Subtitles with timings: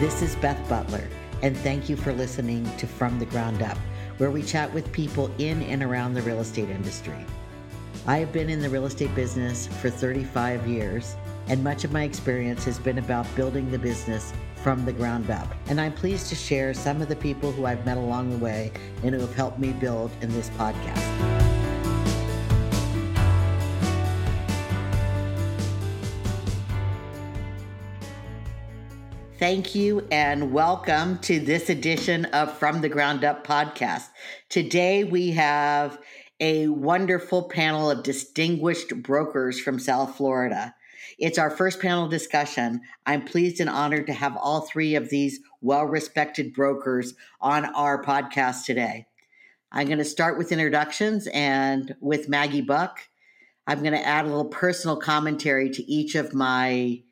[0.00, 1.08] This is Beth Butler,
[1.42, 3.76] and thank you for listening to From the Ground Up,
[4.18, 7.26] where we chat with people in and around the real estate industry.
[8.06, 11.16] I have been in the real estate business for 35 years,
[11.48, 15.52] and much of my experience has been about building the business from the ground up.
[15.66, 18.70] And I'm pleased to share some of the people who I've met along the way
[19.02, 21.47] and who have helped me build in this podcast.
[29.38, 34.08] Thank you and welcome to this edition of From the Ground Up podcast.
[34.48, 35.96] Today we have
[36.40, 40.74] a wonderful panel of distinguished brokers from South Florida.
[41.20, 42.80] It's our first panel discussion.
[43.06, 48.02] I'm pleased and honored to have all three of these well respected brokers on our
[48.02, 49.06] podcast today.
[49.70, 53.02] I'm going to start with introductions and with Maggie Buck.
[53.68, 57.04] I'm going to add a little personal commentary to each of my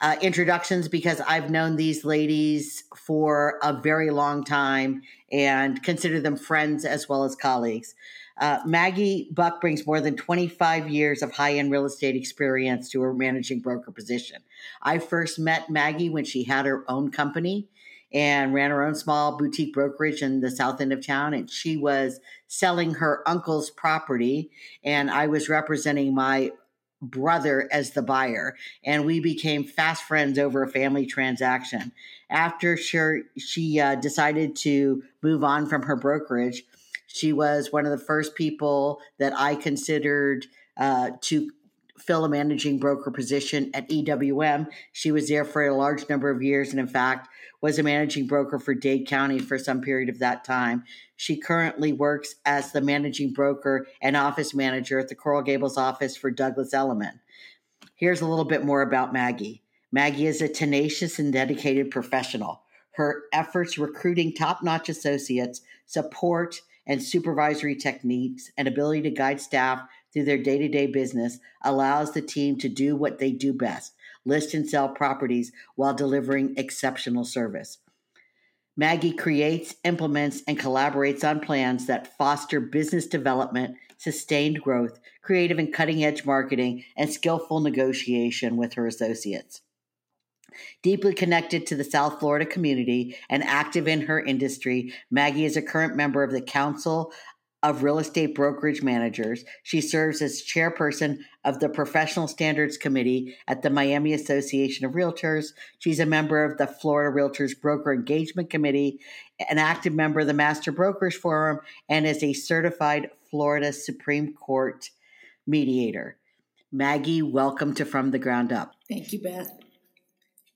[0.00, 6.36] uh, introductions because I've known these ladies for a very long time and consider them
[6.36, 7.94] friends as well as colleagues.
[8.40, 13.00] Uh, Maggie Buck brings more than 25 years of high end real estate experience to
[13.02, 14.42] her managing broker position.
[14.82, 17.68] I first met Maggie when she had her own company
[18.12, 21.34] and ran her own small boutique brokerage in the south end of town.
[21.34, 24.50] And she was selling her uncle's property,
[24.84, 26.52] and I was representing my
[27.10, 31.92] brother as the buyer, and we became fast friends over a family transaction.
[32.30, 36.64] After she, she uh, decided to move on from her brokerage,
[37.06, 40.46] she was one of the first people that I considered
[40.76, 41.50] uh, to
[41.98, 44.68] fill a managing broker position at EWM.
[44.92, 47.28] She was there for a large number of years, and in fact,
[47.64, 50.84] was a managing broker for Dade County for some period of that time.
[51.16, 56.14] She currently works as the managing broker and office manager at the Coral Gables office
[56.14, 57.20] for Douglas Elliman.
[57.94, 59.62] Here's a little bit more about Maggie.
[59.90, 62.64] Maggie is a tenacious and dedicated professional.
[62.96, 69.80] Her efforts recruiting top notch associates, support, and supervisory techniques, and ability to guide staff
[70.12, 73.94] through their day to day business allows the team to do what they do best
[74.24, 77.78] list and sell properties while delivering exceptional service.
[78.76, 85.72] Maggie creates, implements, and collaborates on plans that foster business development, sustained growth, creative and
[85.72, 89.60] cutting edge marketing, and skillful negotiation with her associates.
[90.82, 95.62] Deeply connected to the South Florida community and active in her industry, Maggie is a
[95.62, 97.12] current member of the Council
[97.64, 99.42] of Real Estate Brokerage Managers.
[99.62, 105.54] She serves as chairperson of the Professional Standards Committee at the Miami Association of Realtors.
[105.78, 109.00] She's a member of the Florida Realtors Broker Engagement Committee,
[109.48, 111.58] an active member of the Master Brokers Forum,
[111.88, 114.90] and is a certified Florida Supreme Court
[115.46, 116.18] mediator.
[116.70, 118.74] Maggie, welcome to From the Ground Up.
[118.90, 119.63] Thank you, Beth.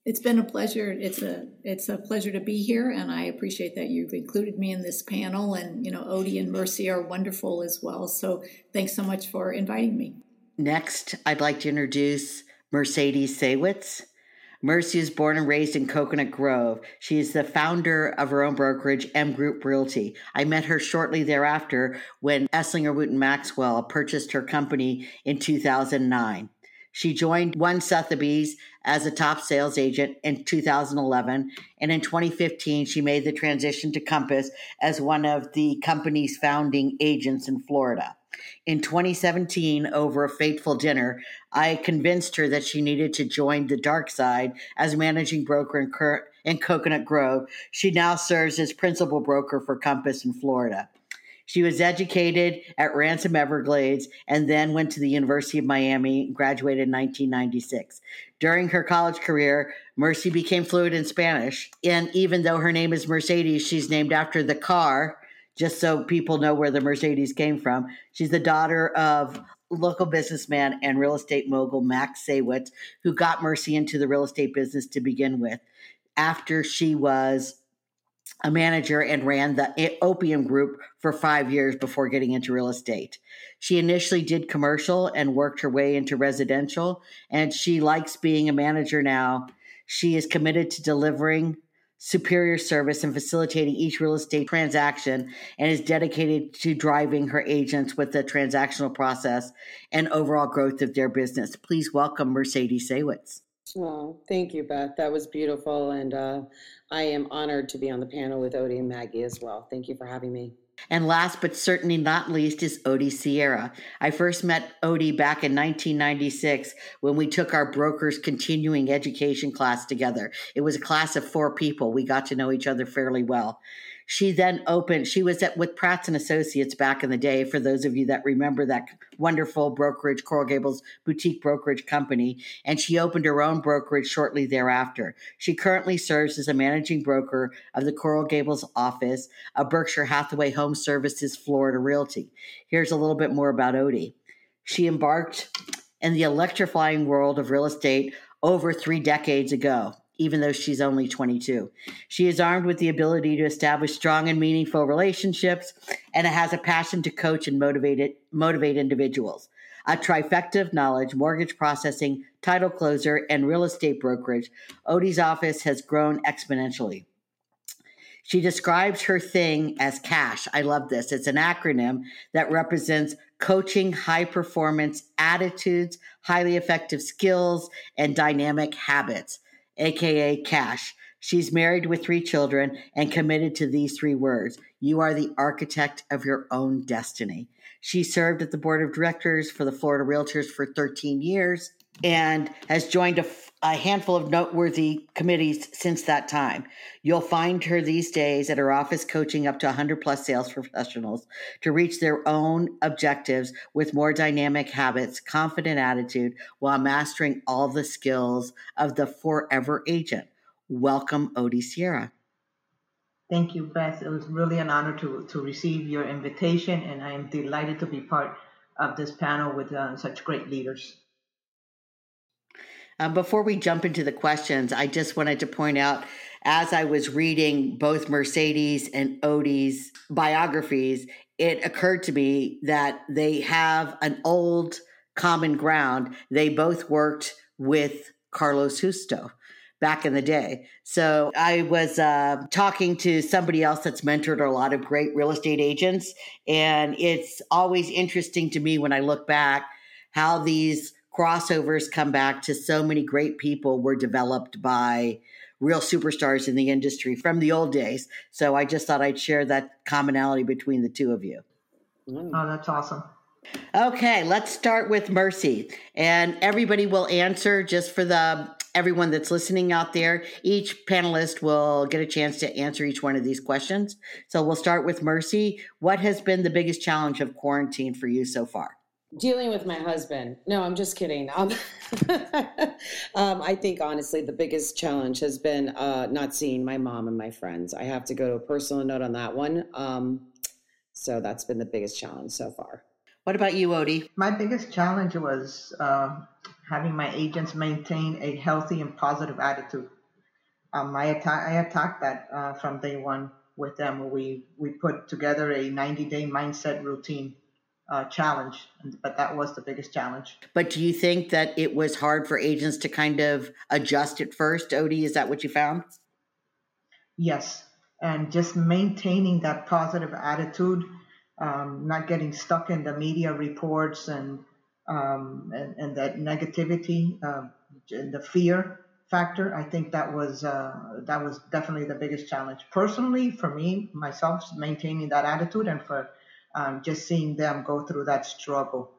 [0.09, 0.91] It's been a pleasure.
[0.91, 4.73] It's a it's a pleasure to be here, and I appreciate that you've included me
[4.73, 5.53] in this panel.
[5.53, 8.09] And you know, Odie and Mercy are wonderful as well.
[8.09, 8.43] So
[8.73, 10.15] thanks so much for inviting me.
[10.57, 14.01] Next, I'd like to introduce Mercedes Saywitz.
[14.63, 16.81] Mercy is born and raised in Coconut Grove.
[16.99, 20.17] She is the founder of her own brokerage, M Group Realty.
[20.35, 26.49] I met her shortly thereafter when Esslinger Wooten Maxwell purchased her company in 2009.
[26.98, 31.53] She joined One Sotheby's as a top sales agent in 2011.
[31.81, 34.50] And in 2015, she made the transition to Compass
[34.82, 38.16] as one of the company's founding agents in Florida.
[38.66, 41.22] In 2017, over a fateful dinner,
[41.53, 45.78] I convinced her that she needed to join the dark side as managing broker
[46.44, 47.47] in, Coconut Grove.
[47.70, 50.88] She now serves as principal broker for Compass in Florida.
[51.48, 56.88] She was educated at Ransom Everglades and then went to the University of Miami, graduated
[56.88, 58.03] in 1996.
[58.38, 61.70] During her college career, Mercy became fluent in Spanish.
[61.82, 65.16] And even though her name is Mercedes, she's named after the car,
[65.56, 67.86] just so people know where the Mercedes came from.
[68.12, 69.41] She's the daughter of
[69.71, 72.72] local businessman and real estate mogul Max Saywitz,
[73.04, 75.60] who got Mercy into the real estate business to begin with
[76.15, 77.58] after she was
[78.45, 83.19] a manager and ran the opium group for five years before getting into real estate.
[83.59, 88.53] She initially did commercial and worked her way into residential, and she likes being a
[88.53, 89.49] manager now.
[89.87, 91.57] She is committed to delivering
[91.99, 97.97] superior service and facilitating each real estate transaction and is dedicated to driving her agents
[97.97, 99.51] with the transactional process
[99.91, 101.57] and overall growth of their business.
[101.57, 103.41] Please welcome Mercedes Saywitz.
[103.76, 104.97] Oh, thank you, Beth.
[104.97, 105.91] That was beautiful.
[105.91, 106.42] And uh,
[106.91, 109.66] I am honored to be on the panel with Odie and Maggie as well.
[109.70, 110.54] Thank you for having me.
[110.91, 113.72] And last but certainly not least is Odie Sierra.
[114.00, 119.86] I first met Odie back in 1996 when we took our broker's continuing education class
[119.86, 120.32] together.
[120.54, 121.92] It was a class of four people.
[121.92, 123.60] We got to know each other fairly well.
[124.10, 127.60] She then opened, she was at with Pratts and Associates back in the day, for
[127.60, 128.89] those of you that remember that
[129.19, 135.15] wonderful brokerage, Coral Gables boutique brokerage company, and she opened her own brokerage shortly thereafter.
[135.37, 140.53] She currently serves as a managing broker of the Coral Gables office of Berkshire Hathaway
[140.53, 142.31] Home Services Florida Realty.
[142.66, 144.15] Here's a little bit more about Odie.
[144.65, 145.51] She embarked
[146.01, 151.09] in the electrifying world of real estate over three decades ago even though she's only
[151.09, 151.70] 22.
[152.09, 155.72] She is armed with the ability to establish strong and meaningful relationships
[156.12, 159.48] and has a passion to coach and motivate, motivate individuals.
[159.86, 164.50] A trifecta of knowledge, mortgage processing, title closer, and real estate brokerage,
[164.86, 167.06] Odie's office has grown exponentially.
[168.24, 170.48] She describes her thing as CASH.
[170.53, 171.12] I love this.
[171.12, 172.03] It's an acronym
[172.34, 179.38] that represents coaching high performance attitudes, highly effective skills, and dynamic habits
[179.78, 180.95] aka Cash.
[181.21, 186.04] She's married with three children and committed to these three words You are the architect
[186.10, 187.48] of your own destiny.
[187.80, 191.72] She served at the board of directors for the Florida Realtors for 13 years
[192.04, 193.27] and has joined a,
[193.63, 196.65] a, handful of noteworthy committees since that time.
[197.03, 201.27] You'll find her these days at her office coaching up to 100 plus sales professionals
[201.63, 207.84] to reach their own objectives with more dynamic habits, confident attitude, while mastering all the
[207.84, 210.28] skills of the forever agent.
[210.69, 212.13] Welcome, Odie Sierra.
[213.31, 214.03] Thank you, Beth.
[214.03, 217.87] It was really an honor to, to receive your invitation, and I am delighted to
[217.87, 218.37] be part
[218.78, 220.97] of this panel with uh, such great leaders.
[223.00, 226.04] Um, before we jump into the questions, I just wanted to point out
[226.42, 231.06] as I was reading both Mercedes and Odie's biographies,
[231.36, 234.80] it occurred to me that they have an old
[235.15, 236.15] common ground.
[236.30, 239.30] They both worked with Carlos Justo
[239.80, 240.66] back in the day.
[240.83, 245.30] So I was uh, talking to somebody else that's mentored a lot of great real
[245.30, 246.12] estate agents.
[246.48, 249.66] And it's always interesting to me when I look back
[250.12, 255.18] how these crossovers come back to so many great people were developed by
[255.60, 258.09] real superstars in the industry from the old days.
[258.30, 261.42] So I just thought I'd share that commonality between the two of you.
[262.09, 262.30] Mm.
[262.32, 263.02] Oh, that's awesome.
[263.75, 265.70] Okay, let's start with Mercy.
[265.94, 270.23] And everybody will answer just for the everyone that's listening out there.
[270.44, 273.97] Each panelist will get a chance to answer each one of these questions.
[274.28, 275.61] So we'll start with Mercy.
[275.80, 278.77] What has been the biggest challenge of quarantine for you so far?
[279.16, 280.37] Dealing with my husband.
[280.47, 281.31] No, I'm just kidding.
[281.38, 281.50] Um,
[283.14, 287.16] um, I think honestly, the biggest challenge has been uh, not seeing my mom and
[287.16, 287.73] my friends.
[287.73, 289.64] I have to go to a personal note on that one.
[289.73, 290.26] Um,
[290.93, 292.85] so that's been the biggest challenge so far.
[293.25, 294.11] What about you, Odie?
[294.16, 296.16] My biggest challenge was uh,
[296.69, 299.88] having my agents maintain a healthy and positive attitude.
[300.75, 304.11] Um, I, atta- I attacked that uh, from day one with them.
[304.11, 307.35] We we put together a 90 day mindset routine
[307.88, 308.69] uh, challenge,
[309.02, 310.37] but that was the biggest challenge.
[310.55, 314.35] But do you think that it was hard for agents to kind of adjust at
[314.35, 315.05] first, Odie?
[315.05, 315.85] Is that what you found?
[317.17, 317.64] Yes,
[318.02, 320.85] and just maintaining that positive attitude,
[321.38, 324.40] um, not getting stuck in the media reports and
[324.87, 327.42] um, and, and, that negativity uh,
[327.90, 328.80] and the fear
[329.11, 329.54] factor.
[329.54, 330.73] I think that was uh,
[331.04, 332.61] that was definitely the biggest challenge.
[332.71, 336.11] Personally, for me myself, maintaining that attitude, and for
[336.58, 338.90] um, just seeing them go through that struggle.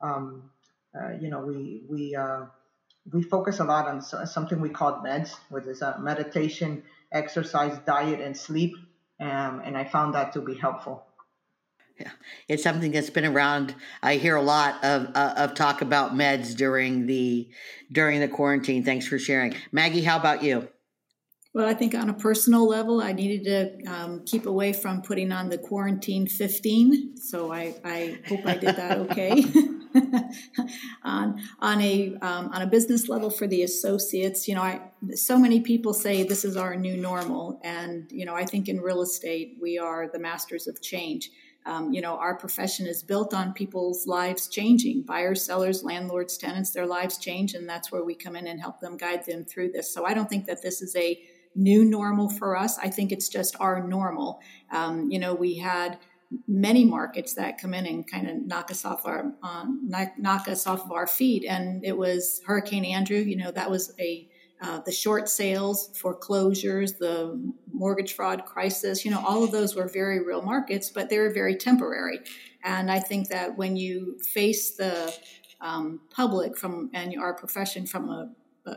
[0.00, 0.50] Um,
[0.98, 2.46] uh, you know, we we uh,
[3.12, 8.20] we focus a lot on something we call meds, which is a meditation, exercise, diet,
[8.20, 8.74] and sleep,
[9.20, 11.04] um, and I found that to be helpful.
[11.98, 12.10] Yeah,
[12.48, 13.74] it's something that's been around.
[14.02, 17.48] I hear a lot of uh, of talk about meds during the
[17.90, 18.84] during the quarantine.
[18.84, 20.02] Thanks for sharing, Maggie.
[20.02, 20.68] How about you?
[21.54, 23.44] Well, I think on a personal level, I needed
[23.84, 27.18] to um, keep away from putting on the quarantine 15.
[27.18, 29.44] So I, I hope I did that okay.
[31.04, 34.80] on on a um, on a business level for the associates, you know, I
[35.14, 38.80] so many people say this is our new normal, and you know, I think in
[38.80, 41.30] real estate we are the masters of change.
[41.64, 45.02] Um, you know, our profession is built on people's lives changing.
[45.02, 48.80] Buyers, sellers, landlords, tenants, their lives change, and that's where we come in and help
[48.80, 49.92] them guide them through this.
[49.92, 51.22] So I don't think that this is a
[51.54, 52.78] new normal for us.
[52.78, 54.40] I think it's just our normal.
[54.70, 55.98] Um, you know, we had
[56.48, 60.66] many markets that come in and kind of knock us off our um, knock, us
[60.66, 63.18] off of our feet, and it was Hurricane Andrew.
[63.18, 64.28] You know, that was a
[64.62, 69.04] uh, the short sales, foreclosures, the mortgage fraud crisis.
[69.04, 72.20] You know, all of those were very real markets, but they were very temporary.
[72.62, 75.12] And I think that when you face the
[75.60, 78.30] um, public from and our profession from a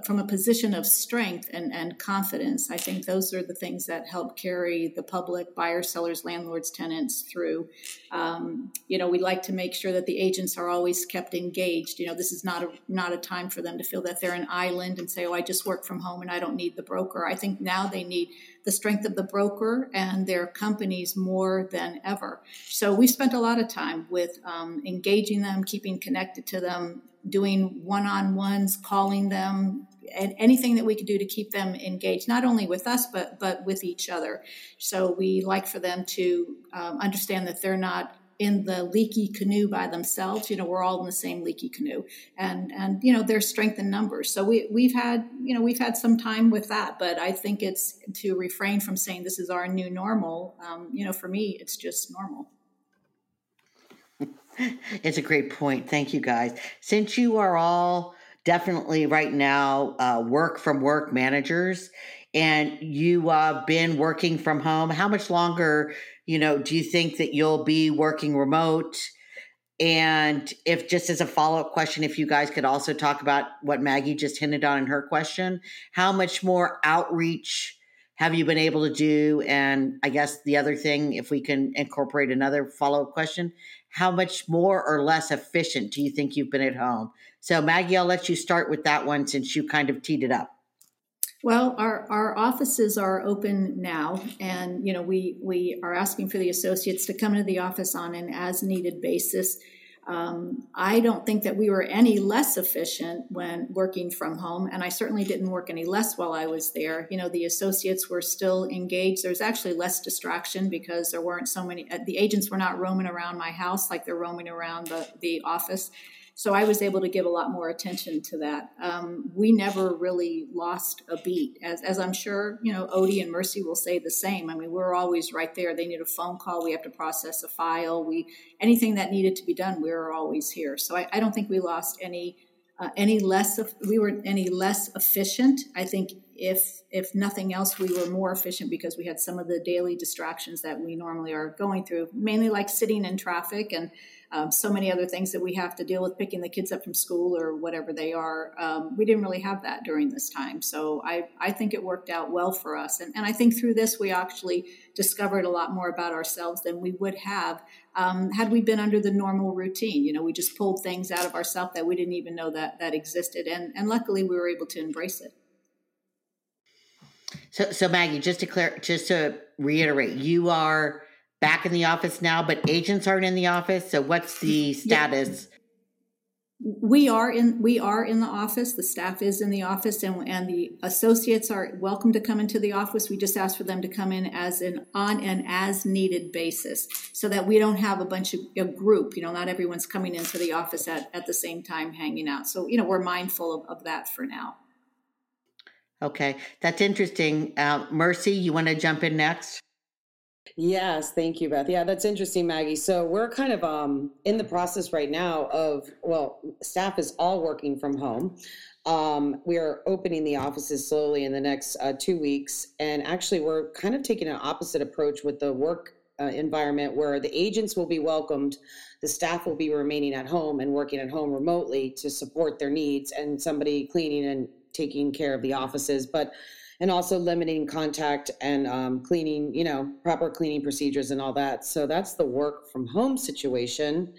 [0.04, 4.08] from a position of strength and, and confidence, I think those are the things that
[4.08, 7.70] help carry the public, buyers, sellers, landlords, tenants through.
[8.12, 12.00] Um, you know, we like to make sure that the agents are always kept engaged.
[12.00, 14.34] You know, this is not a not a time for them to feel that they're
[14.34, 16.84] an island and say, "Oh, I just work from home and I don't need the
[16.84, 18.30] broker." I think now they need
[18.64, 22.42] the strength of the broker and their companies more than ever.
[22.66, 27.04] So we spent a lot of time with um, engaging them, keeping connected to them,
[27.28, 32.44] doing one-on-ones, calling them, and anything that we could do to keep them engaged, not
[32.44, 34.44] only with us but but with each other.
[34.78, 39.68] So we like for them to um, understand that they're not in the leaky canoe
[39.68, 40.50] by themselves.
[40.50, 42.04] You know, we're all in the same leaky canoe,
[42.38, 44.32] and and you know there's strength in numbers.
[44.32, 47.64] So we we've had you know we've had some time with that, but I think
[47.64, 50.56] it's to refrain from saying this is our new normal.
[50.66, 52.50] Um, you know, for me, it's just normal.
[55.04, 55.90] It's a great point.
[55.90, 56.58] Thank you, guys.
[56.82, 61.90] Since you are all definitely right now uh, work from work managers
[62.34, 65.94] and you have uh, been working from home, how much longer,
[66.26, 68.98] you know, do you think that you'll be working remote?
[69.80, 73.46] And if just as a follow up question, if you guys could also talk about
[73.62, 77.78] what Maggie just hinted on in her question, how much more outreach
[78.16, 79.44] have you been able to do?
[79.46, 83.52] And I guess the other thing, if we can incorporate another follow up question,
[83.96, 87.10] how much more or less efficient do you think you've been at home?
[87.40, 90.34] So, Maggie, I'll let you start with that one since you kind of teed it
[90.34, 90.52] up.
[91.44, 96.40] Well, our, our offices are open now, and you know we we are asking for
[96.40, 99.60] the associates to come into the office on an as needed basis.
[100.08, 104.84] Um, I don't think that we were any less efficient when working from home, and
[104.84, 107.08] I certainly didn't work any less while I was there.
[107.10, 109.24] You know, the associates were still engaged.
[109.24, 111.90] There was actually less distraction because there weren't so many.
[111.90, 115.42] Uh, the agents were not roaming around my house like they're roaming around the the
[115.44, 115.90] office.
[116.38, 118.72] So I was able to give a lot more attention to that.
[118.82, 122.88] Um, we never really lost a beat, as, as I'm sure you know.
[122.88, 124.50] Odie and Mercy will say the same.
[124.50, 125.74] I mean, we're always right there.
[125.74, 126.62] They need a phone call.
[126.62, 128.04] We have to process a file.
[128.04, 128.28] We
[128.60, 130.78] anything that needed to be done, we were always here.
[130.78, 132.36] So I, I don't think we lost any
[132.80, 133.58] uh, any less.
[133.88, 135.62] We were any less efficient.
[135.74, 139.48] I think if if nothing else, we were more efficient because we had some of
[139.48, 143.90] the daily distractions that we normally are going through, mainly like sitting in traffic and
[144.32, 146.84] um, so many other things that we have to deal with picking the kids up
[146.84, 148.54] from school or whatever they are.
[148.58, 150.62] Um, we didn't really have that during this time.
[150.62, 153.00] So I, I think it worked out well for us.
[153.00, 154.66] And, and I think through this, we actually
[154.96, 157.64] discovered a lot more about ourselves than we would have
[157.96, 160.04] um, had we been under the normal routine.
[160.04, 162.80] You know, we just pulled things out of ourselves that we didn't even know that,
[162.80, 163.48] that existed.
[163.48, 165.34] And, and luckily, we were able to embrace it.
[167.52, 171.04] So, so Maggie, just to clear, just to reiterate, you are
[171.42, 173.92] back in the office now, but agents aren't in the office.
[173.92, 175.48] So what's the status?
[176.64, 178.74] We are in we are in the office.
[178.74, 182.60] The staff is in the office, and and the associates are welcome to come into
[182.60, 183.10] the office.
[183.10, 186.88] We just ask for them to come in as an on an as needed basis,
[187.12, 189.18] so that we don't have a bunch of a group.
[189.18, 192.48] You know, not everyone's coming into the office at at the same time hanging out.
[192.48, 194.56] So you know, we're mindful of, of that for now.
[196.02, 197.52] Okay, that's interesting.
[197.58, 199.62] Uh, Mercy, you want to jump in next?
[200.58, 201.70] Yes, thank you, Beth.
[201.70, 202.76] Yeah, that's interesting, Maggie.
[202.76, 207.42] So we're kind of um, in the process right now of, well, staff is all
[207.42, 208.38] working from home.
[208.86, 212.68] Um, we are opening the offices slowly in the next uh, two weeks.
[212.80, 217.20] And actually, we're kind of taking an opposite approach with the work uh, environment where
[217.20, 218.58] the agents will be welcomed,
[219.02, 222.70] the staff will be remaining at home and working at home remotely to support their
[222.70, 226.08] needs, and somebody cleaning and taking care of the offices.
[226.08, 226.32] But
[226.80, 231.64] and also limiting contact and um, cleaning, you know, proper cleaning procedures and all that.
[231.64, 234.14] So that's the work from home situation.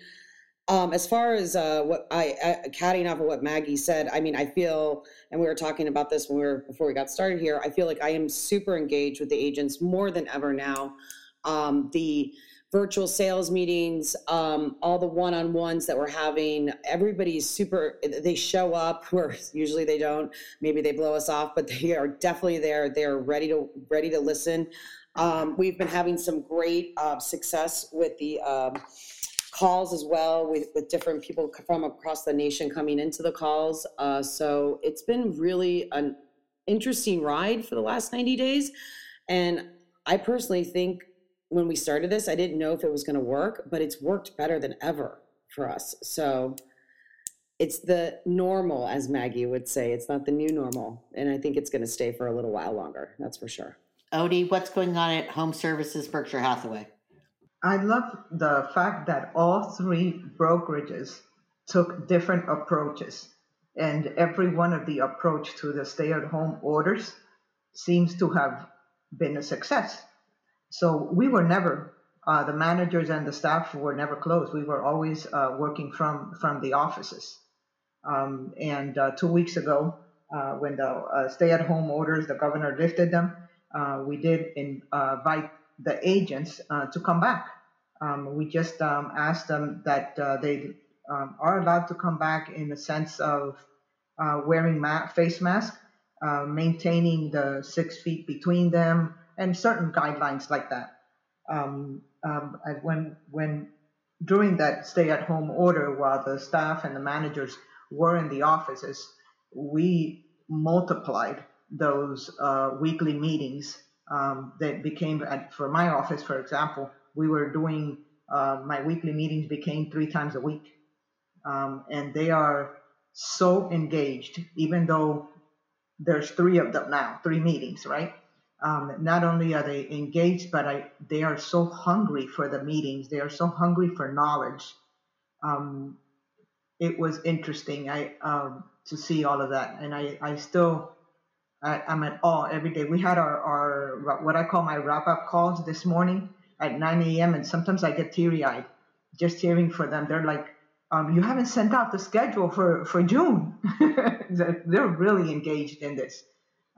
[0.68, 4.18] Um, as far as uh, what I, uh, catting off of what Maggie said, I
[4.18, 7.08] mean, I feel, and we were talking about this when we were before we got
[7.08, 7.60] started here.
[7.64, 10.96] I feel like I am super engaged with the agents more than ever now.
[11.44, 12.34] Um, the
[12.72, 16.70] virtual sales meetings, um, all the one-on-ones that we're having.
[16.84, 17.98] Everybody's super.
[18.22, 20.32] They show up where usually they don't.
[20.60, 22.88] Maybe they blow us off, but they are definitely there.
[22.88, 24.66] They are ready to ready to listen.
[25.14, 28.40] Um, we've been having some great uh, success with the.
[28.40, 28.82] Um,
[29.52, 33.86] calls as well with, with different people from across the nation coming into the calls.
[33.98, 36.14] Uh, so it's been really an
[36.66, 38.70] interesting ride for the last 90 days.
[39.28, 39.68] And
[40.04, 41.04] I personally think
[41.48, 44.00] when we started this, I didn't know if it was going to work, but it's
[44.00, 45.20] worked better than ever
[45.54, 45.94] for us.
[46.02, 46.56] So
[47.58, 49.92] it's the normal, as Maggie would say.
[49.92, 51.04] It's not the new normal.
[51.14, 53.14] And I think it's going to stay for a little while longer.
[53.18, 53.78] That's for sure.
[54.12, 56.88] Odie, what's going on at Home Services Berkshire Hathaway?
[57.62, 61.20] I love the fact that all three brokerages
[61.66, 63.28] took different approaches,
[63.76, 67.12] and every one of the approach to the stay-at-home orders
[67.74, 68.68] seems to have
[69.16, 70.00] been a success.
[70.78, 71.94] So we were never
[72.26, 74.52] uh, the managers and the staff were never closed.
[74.52, 77.38] We were always uh, working from from the offices.
[78.04, 79.96] Um, and uh, two weeks ago,
[80.34, 83.32] uh, when the uh, stay-at-home orders, the governor lifted them,
[83.74, 86.60] uh, we did invite the agents
[86.92, 87.46] to come back.
[88.00, 90.74] Um, we just um, asked them that they
[91.10, 93.56] um, are allowed to come back in the sense of
[94.18, 95.74] wearing ma- face mask,
[96.46, 100.96] maintaining the six feet between them, and certain guidelines like that.
[101.48, 103.68] Um, um, when when
[104.24, 107.56] during that stay-at-home order, while the staff and the managers
[107.90, 109.06] were in the offices,
[109.54, 113.78] we multiplied those uh, weekly meetings.
[114.08, 117.98] Um, that became for my office, for example, we were doing
[118.32, 120.62] uh, my weekly meetings became three times a week,
[121.44, 122.76] um, and they are
[123.12, 124.38] so engaged.
[124.54, 125.28] Even though
[125.98, 128.14] there's three of them now, three meetings, right?
[128.62, 133.08] Um, not only are they engaged, but I, they are so hungry for the meetings.
[133.08, 134.74] They are so hungry for knowledge.
[135.42, 135.98] Um,
[136.80, 140.90] it was interesting I, um, to see all of that, and I, I still
[141.62, 142.84] I, am at awe every day.
[142.84, 147.02] We had our, our what I call my wrap up calls this morning at 9
[147.02, 147.34] a.m.
[147.34, 148.66] and sometimes I get teary eyed
[149.18, 150.06] just hearing for them.
[150.08, 150.46] They're like,
[150.90, 153.54] um, "You haven't sent out the schedule for for June."
[154.30, 156.24] they're really engaged in this.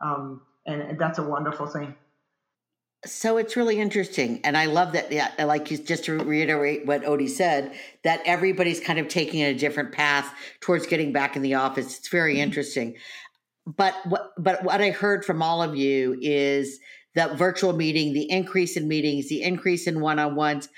[0.02, 1.94] Um, and that's a wonderful thing.
[3.06, 5.12] So it's really interesting, and I love that.
[5.12, 7.72] Yeah, like you just to reiterate what Odie said,
[8.02, 11.98] that everybody's kind of taking a different path towards getting back in the office.
[11.98, 12.42] It's very mm-hmm.
[12.42, 12.96] interesting.
[13.66, 16.80] But what but what I heard from all of you is
[17.14, 20.68] that virtual meeting, the increase in meetings, the increase in one on ones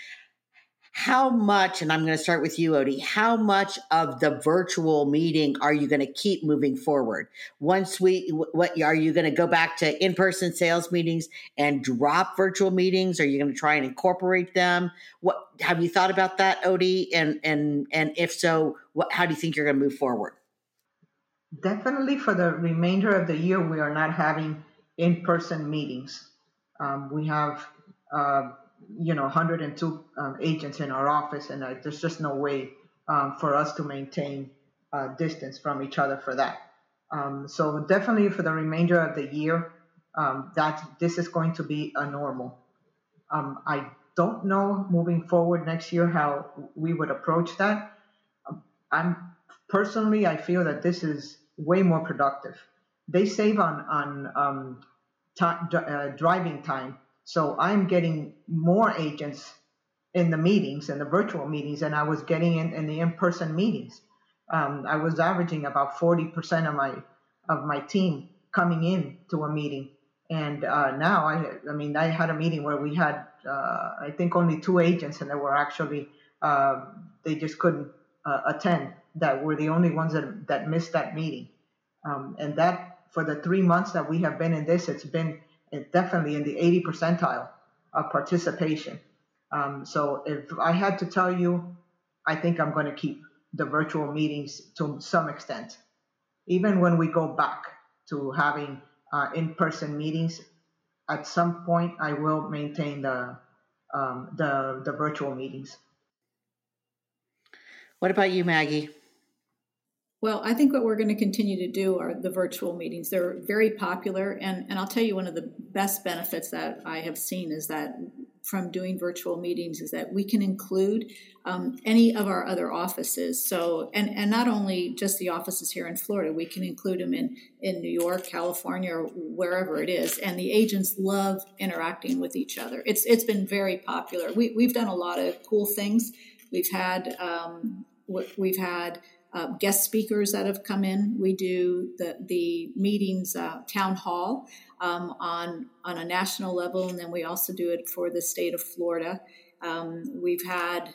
[0.92, 5.06] how much, and I'm going to start with you, Odie, how much of the virtual
[5.06, 7.28] meeting are you going to keep moving forward?
[7.60, 11.84] Once we, what are you going to go back to in person sales meetings and
[11.84, 13.20] drop virtual meetings?
[13.20, 14.90] Are you going to try and incorporate them?
[15.20, 17.08] What have you thought about that, Odie?
[17.14, 20.32] And, and, and if so, what, how do you think you're going to move forward?
[21.62, 24.64] Definitely for the remainder of the year, we are not having
[24.98, 26.30] in person meetings.
[26.80, 27.66] Um, we have,
[28.12, 28.50] uh,
[28.98, 32.70] you know 102 um, agents in our office, and uh, there's just no way
[33.08, 34.50] um, for us to maintain
[34.92, 36.58] uh, distance from each other for that.
[37.12, 39.72] Um, so definitely for the remainder of the year,
[40.16, 42.58] um, that this is going to be a normal.
[43.30, 47.92] Um, I don't know moving forward next year how we would approach that.
[48.48, 49.16] Um, I'm
[49.68, 52.56] personally, I feel that this is way more productive.
[53.08, 54.84] They save on on
[55.36, 59.54] t- uh, driving time so I'm getting more agents
[60.14, 63.54] in the meetings and the virtual meetings than I was getting in, in the in-person
[63.54, 64.00] meetings.
[64.52, 66.94] Um, I was averaging about 40% of my
[67.48, 69.90] of my team coming in to a meeting,
[70.28, 74.12] and uh, now I I mean I had a meeting where we had uh, I
[74.16, 76.08] think only two agents, and they were actually
[76.42, 76.86] uh,
[77.24, 77.92] they just couldn't
[78.24, 78.94] uh, attend.
[79.16, 81.48] That were the only ones that that missed that meeting,
[82.04, 85.40] um, and that for the three months that we have been in this, it's been
[85.92, 87.48] definitely in the 80 percentile
[87.92, 89.00] of participation.
[89.52, 91.76] Um, so if I had to tell you,
[92.26, 93.22] I think I'm going to keep
[93.54, 95.76] the virtual meetings to some extent.
[96.46, 97.64] Even when we go back
[98.10, 98.80] to having
[99.12, 100.40] uh, in-person meetings,
[101.08, 103.38] at some point I will maintain the
[103.92, 105.76] um, the the virtual meetings.
[107.98, 108.90] What about you, Maggie?
[110.22, 113.08] Well, I think what we're going to continue to do are the virtual meetings.
[113.08, 114.32] They're very popular.
[114.32, 117.68] And, and I'll tell you, one of the best benefits that I have seen is
[117.68, 117.94] that
[118.42, 121.10] from doing virtual meetings is that we can include
[121.46, 123.46] um, any of our other offices.
[123.46, 127.14] So, and, and not only just the offices here in Florida, we can include them
[127.14, 130.18] in, in New York, California, or wherever it is.
[130.18, 132.82] And the agents love interacting with each other.
[132.84, 134.32] It's, it's been very popular.
[134.32, 136.12] We, we've done a lot of cool things.
[136.52, 137.86] We've had, um,
[138.36, 139.00] we've had,
[139.32, 141.16] uh, guest speakers that have come in.
[141.18, 144.48] We do the the meetings uh, town hall
[144.80, 148.54] um, on on a national level, and then we also do it for the state
[148.54, 149.20] of Florida.
[149.62, 150.94] Um, we've had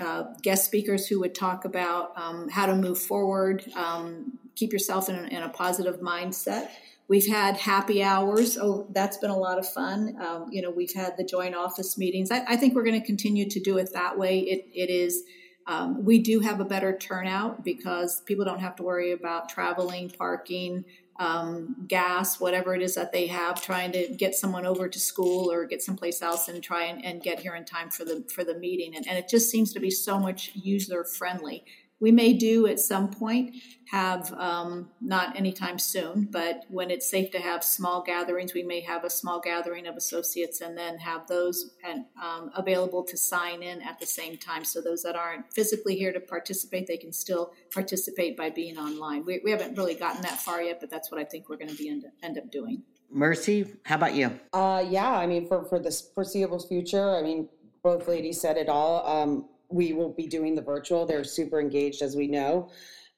[0.00, 5.10] uh, guest speakers who would talk about um, how to move forward, um, keep yourself
[5.10, 6.70] in a, in a, positive mindset.
[7.06, 8.56] We've had happy hours.
[8.56, 10.16] Oh, that's been a lot of fun.
[10.22, 12.30] Um, you know, we've had the joint office meetings.
[12.30, 14.40] I, I think we're going to continue to do it that way.
[14.40, 15.24] It, it is
[15.68, 20.08] um, we do have a better turnout because people don't have to worry about traveling,
[20.08, 20.86] parking,
[21.20, 25.52] um, gas, whatever it is that they have, trying to get someone over to school
[25.52, 28.44] or get someplace else and try and, and get here in time for the for
[28.44, 28.96] the meeting.
[28.96, 31.64] And, and it just seems to be so much user friendly.
[32.00, 33.56] We may do at some point
[33.90, 38.80] have, um, not anytime soon, but when it's safe to have small gatherings, we may
[38.80, 43.62] have a small gathering of associates and then have those and, um, available to sign
[43.62, 44.64] in at the same time.
[44.64, 49.24] So those that aren't physically here to participate, they can still participate by being online.
[49.24, 51.70] We, we haven't really gotten that far yet, but that's what I think we're going
[51.70, 52.82] to be end, end up doing.
[53.10, 54.38] Mercy, how about you?
[54.52, 57.48] Uh, yeah, I mean, for, for the foreseeable future, I mean,
[57.82, 59.06] both ladies said it all.
[59.06, 61.06] Um, we will be doing the virtual.
[61.06, 62.70] They're super engaged, as we know.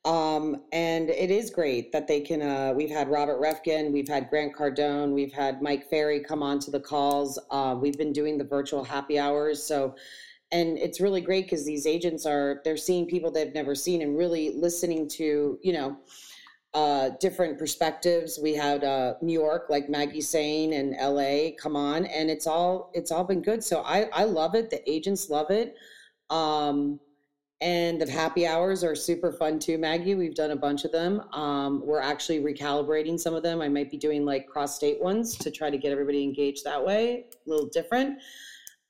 [0.04, 2.40] Um, and it is great that they can.
[2.40, 6.58] Uh, we've had Robert Reffkin, we've had Grant Cardone, we've had Mike Ferry come on
[6.60, 7.38] to the calls.
[7.50, 9.62] Uh, we've been doing the virtual happy hours.
[9.62, 9.94] So,
[10.52, 14.16] and it's really great because these agents are they're seeing people they've never seen and
[14.16, 15.98] really listening to you know
[16.72, 18.38] uh, different perspectives.
[18.42, 22.90] We had uh, New York, like Maggie saying, and LA come on, and it's all
[22.94, 23.62] it's all been good.
[23.62, 24.70] So I I love it.
[24.70, 25.76] The agents love it.
[26.30, 27.00] Um,
[27.60, 30.14] and the happy hours are super fun too, Maggie.
[30.14, 31.20] We've done a bunch of them.
[31.34, 33.60] Um, we're actually recalibrating some of them.
[33.60, 36.82] I might be doing like cross state ones to try to get everybody engaged that
[36.82, 38.18] way, a little different.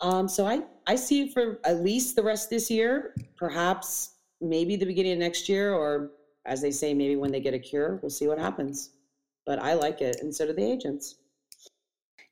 [0.00, 4.14] Um, so I, I see it for at least the rest of this year, perhaps
[4.40, 6.12] maybe the beginning of next year, or
[6.46, 8.90] as they say, maybe when they get a cure, we'll see what happens.
[9.46, 11.16] But I like it, and so do the agents.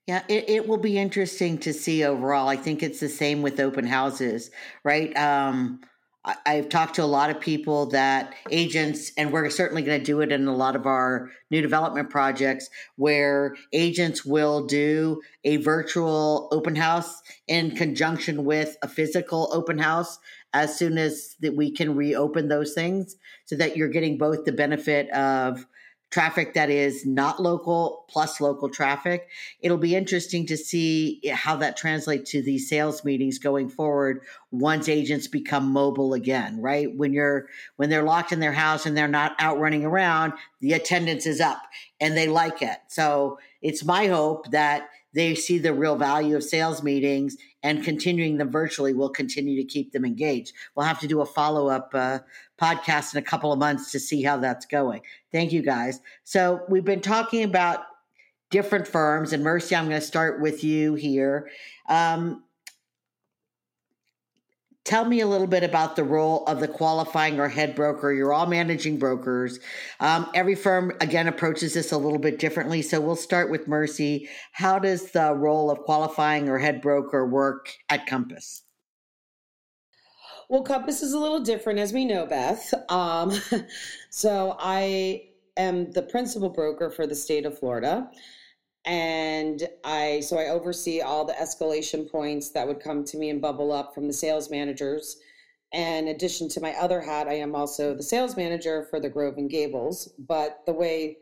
[0.08, 2.48] Yeah, it, it will be interesting to see overall.
[2.48, 4.50] I think it's the same with open houses,
[4.82, 5.14] right?
[5.18, 5.82] Um,
[6.24, 10.22] I've talked to a lot of people that agents, and we're certainly going to do
[10.22, 16.48] it in a lot of our new development projects where agents will do a virtual
[16.52, 20.18] open house in conjunction with a physical open house
[20.54, 24.52] as soon as that we can reopen those things so that you're getting both the
[24.52, 25.66] benefit of
[26.10, 29.28] traffic that is not local plus local traffic.
[29.60, 34.88] It'll be interesting to see how that translates to these sales meetings going forward once
[34.88, 36.94] agents become mobile again, right?
[36.94, 40.72] When you're when they're locked in their house and they're not out running around, the
[40.72, 41.62] attendance is up
[42.00, 42.78] and they like it.
[42.88, 48.36] So, it's my hope that they see the real value of sales meetings and continuing
[48.38, 50.52] them virtually will continue to keep them engaged.
[50.74, 52.20] We'll have to do a follow up uh,
[52.60, 55.02] podcast in a couple of months to see how that's going.
[55.32, 56.00] Thank you guys.
[56.24, 57.80] So we've been talking about
[58.50, 61.50] different firms, and Mercy, I'm going to start with you here.
[61.88, 62.44] Um,
[64.88, 68.10] tell me a little bit about the role of the qualifying or head broker.
[68.10, 69.60] You're all managing brokers.
[70.00, 72.80] Um, every firm, again, approaches this a little bit differently.
[72.80, 74.30] So we'll start with Mercy.
[74.52, 78.62] How does the role of qualifying or head broker work at Compass?
[80.48, 82.72] Well, Compass is a little different, as we know, Beth.
[82.88, 83.30] Um,
[84.10, 85.24] so I
[85.58, 88.10] am the principal broker for the state of Florida
[88.88, 93.40] and I so I oversee all the escalation points that would come to me and
[93.40, 95.18] bubble up from the sales managers.
[95.74, 99.10] And in addition to my other hat, I am also the sales manager for the
[99.10, 100.10] Grove and Gables.
[100.18, 101.18] But the way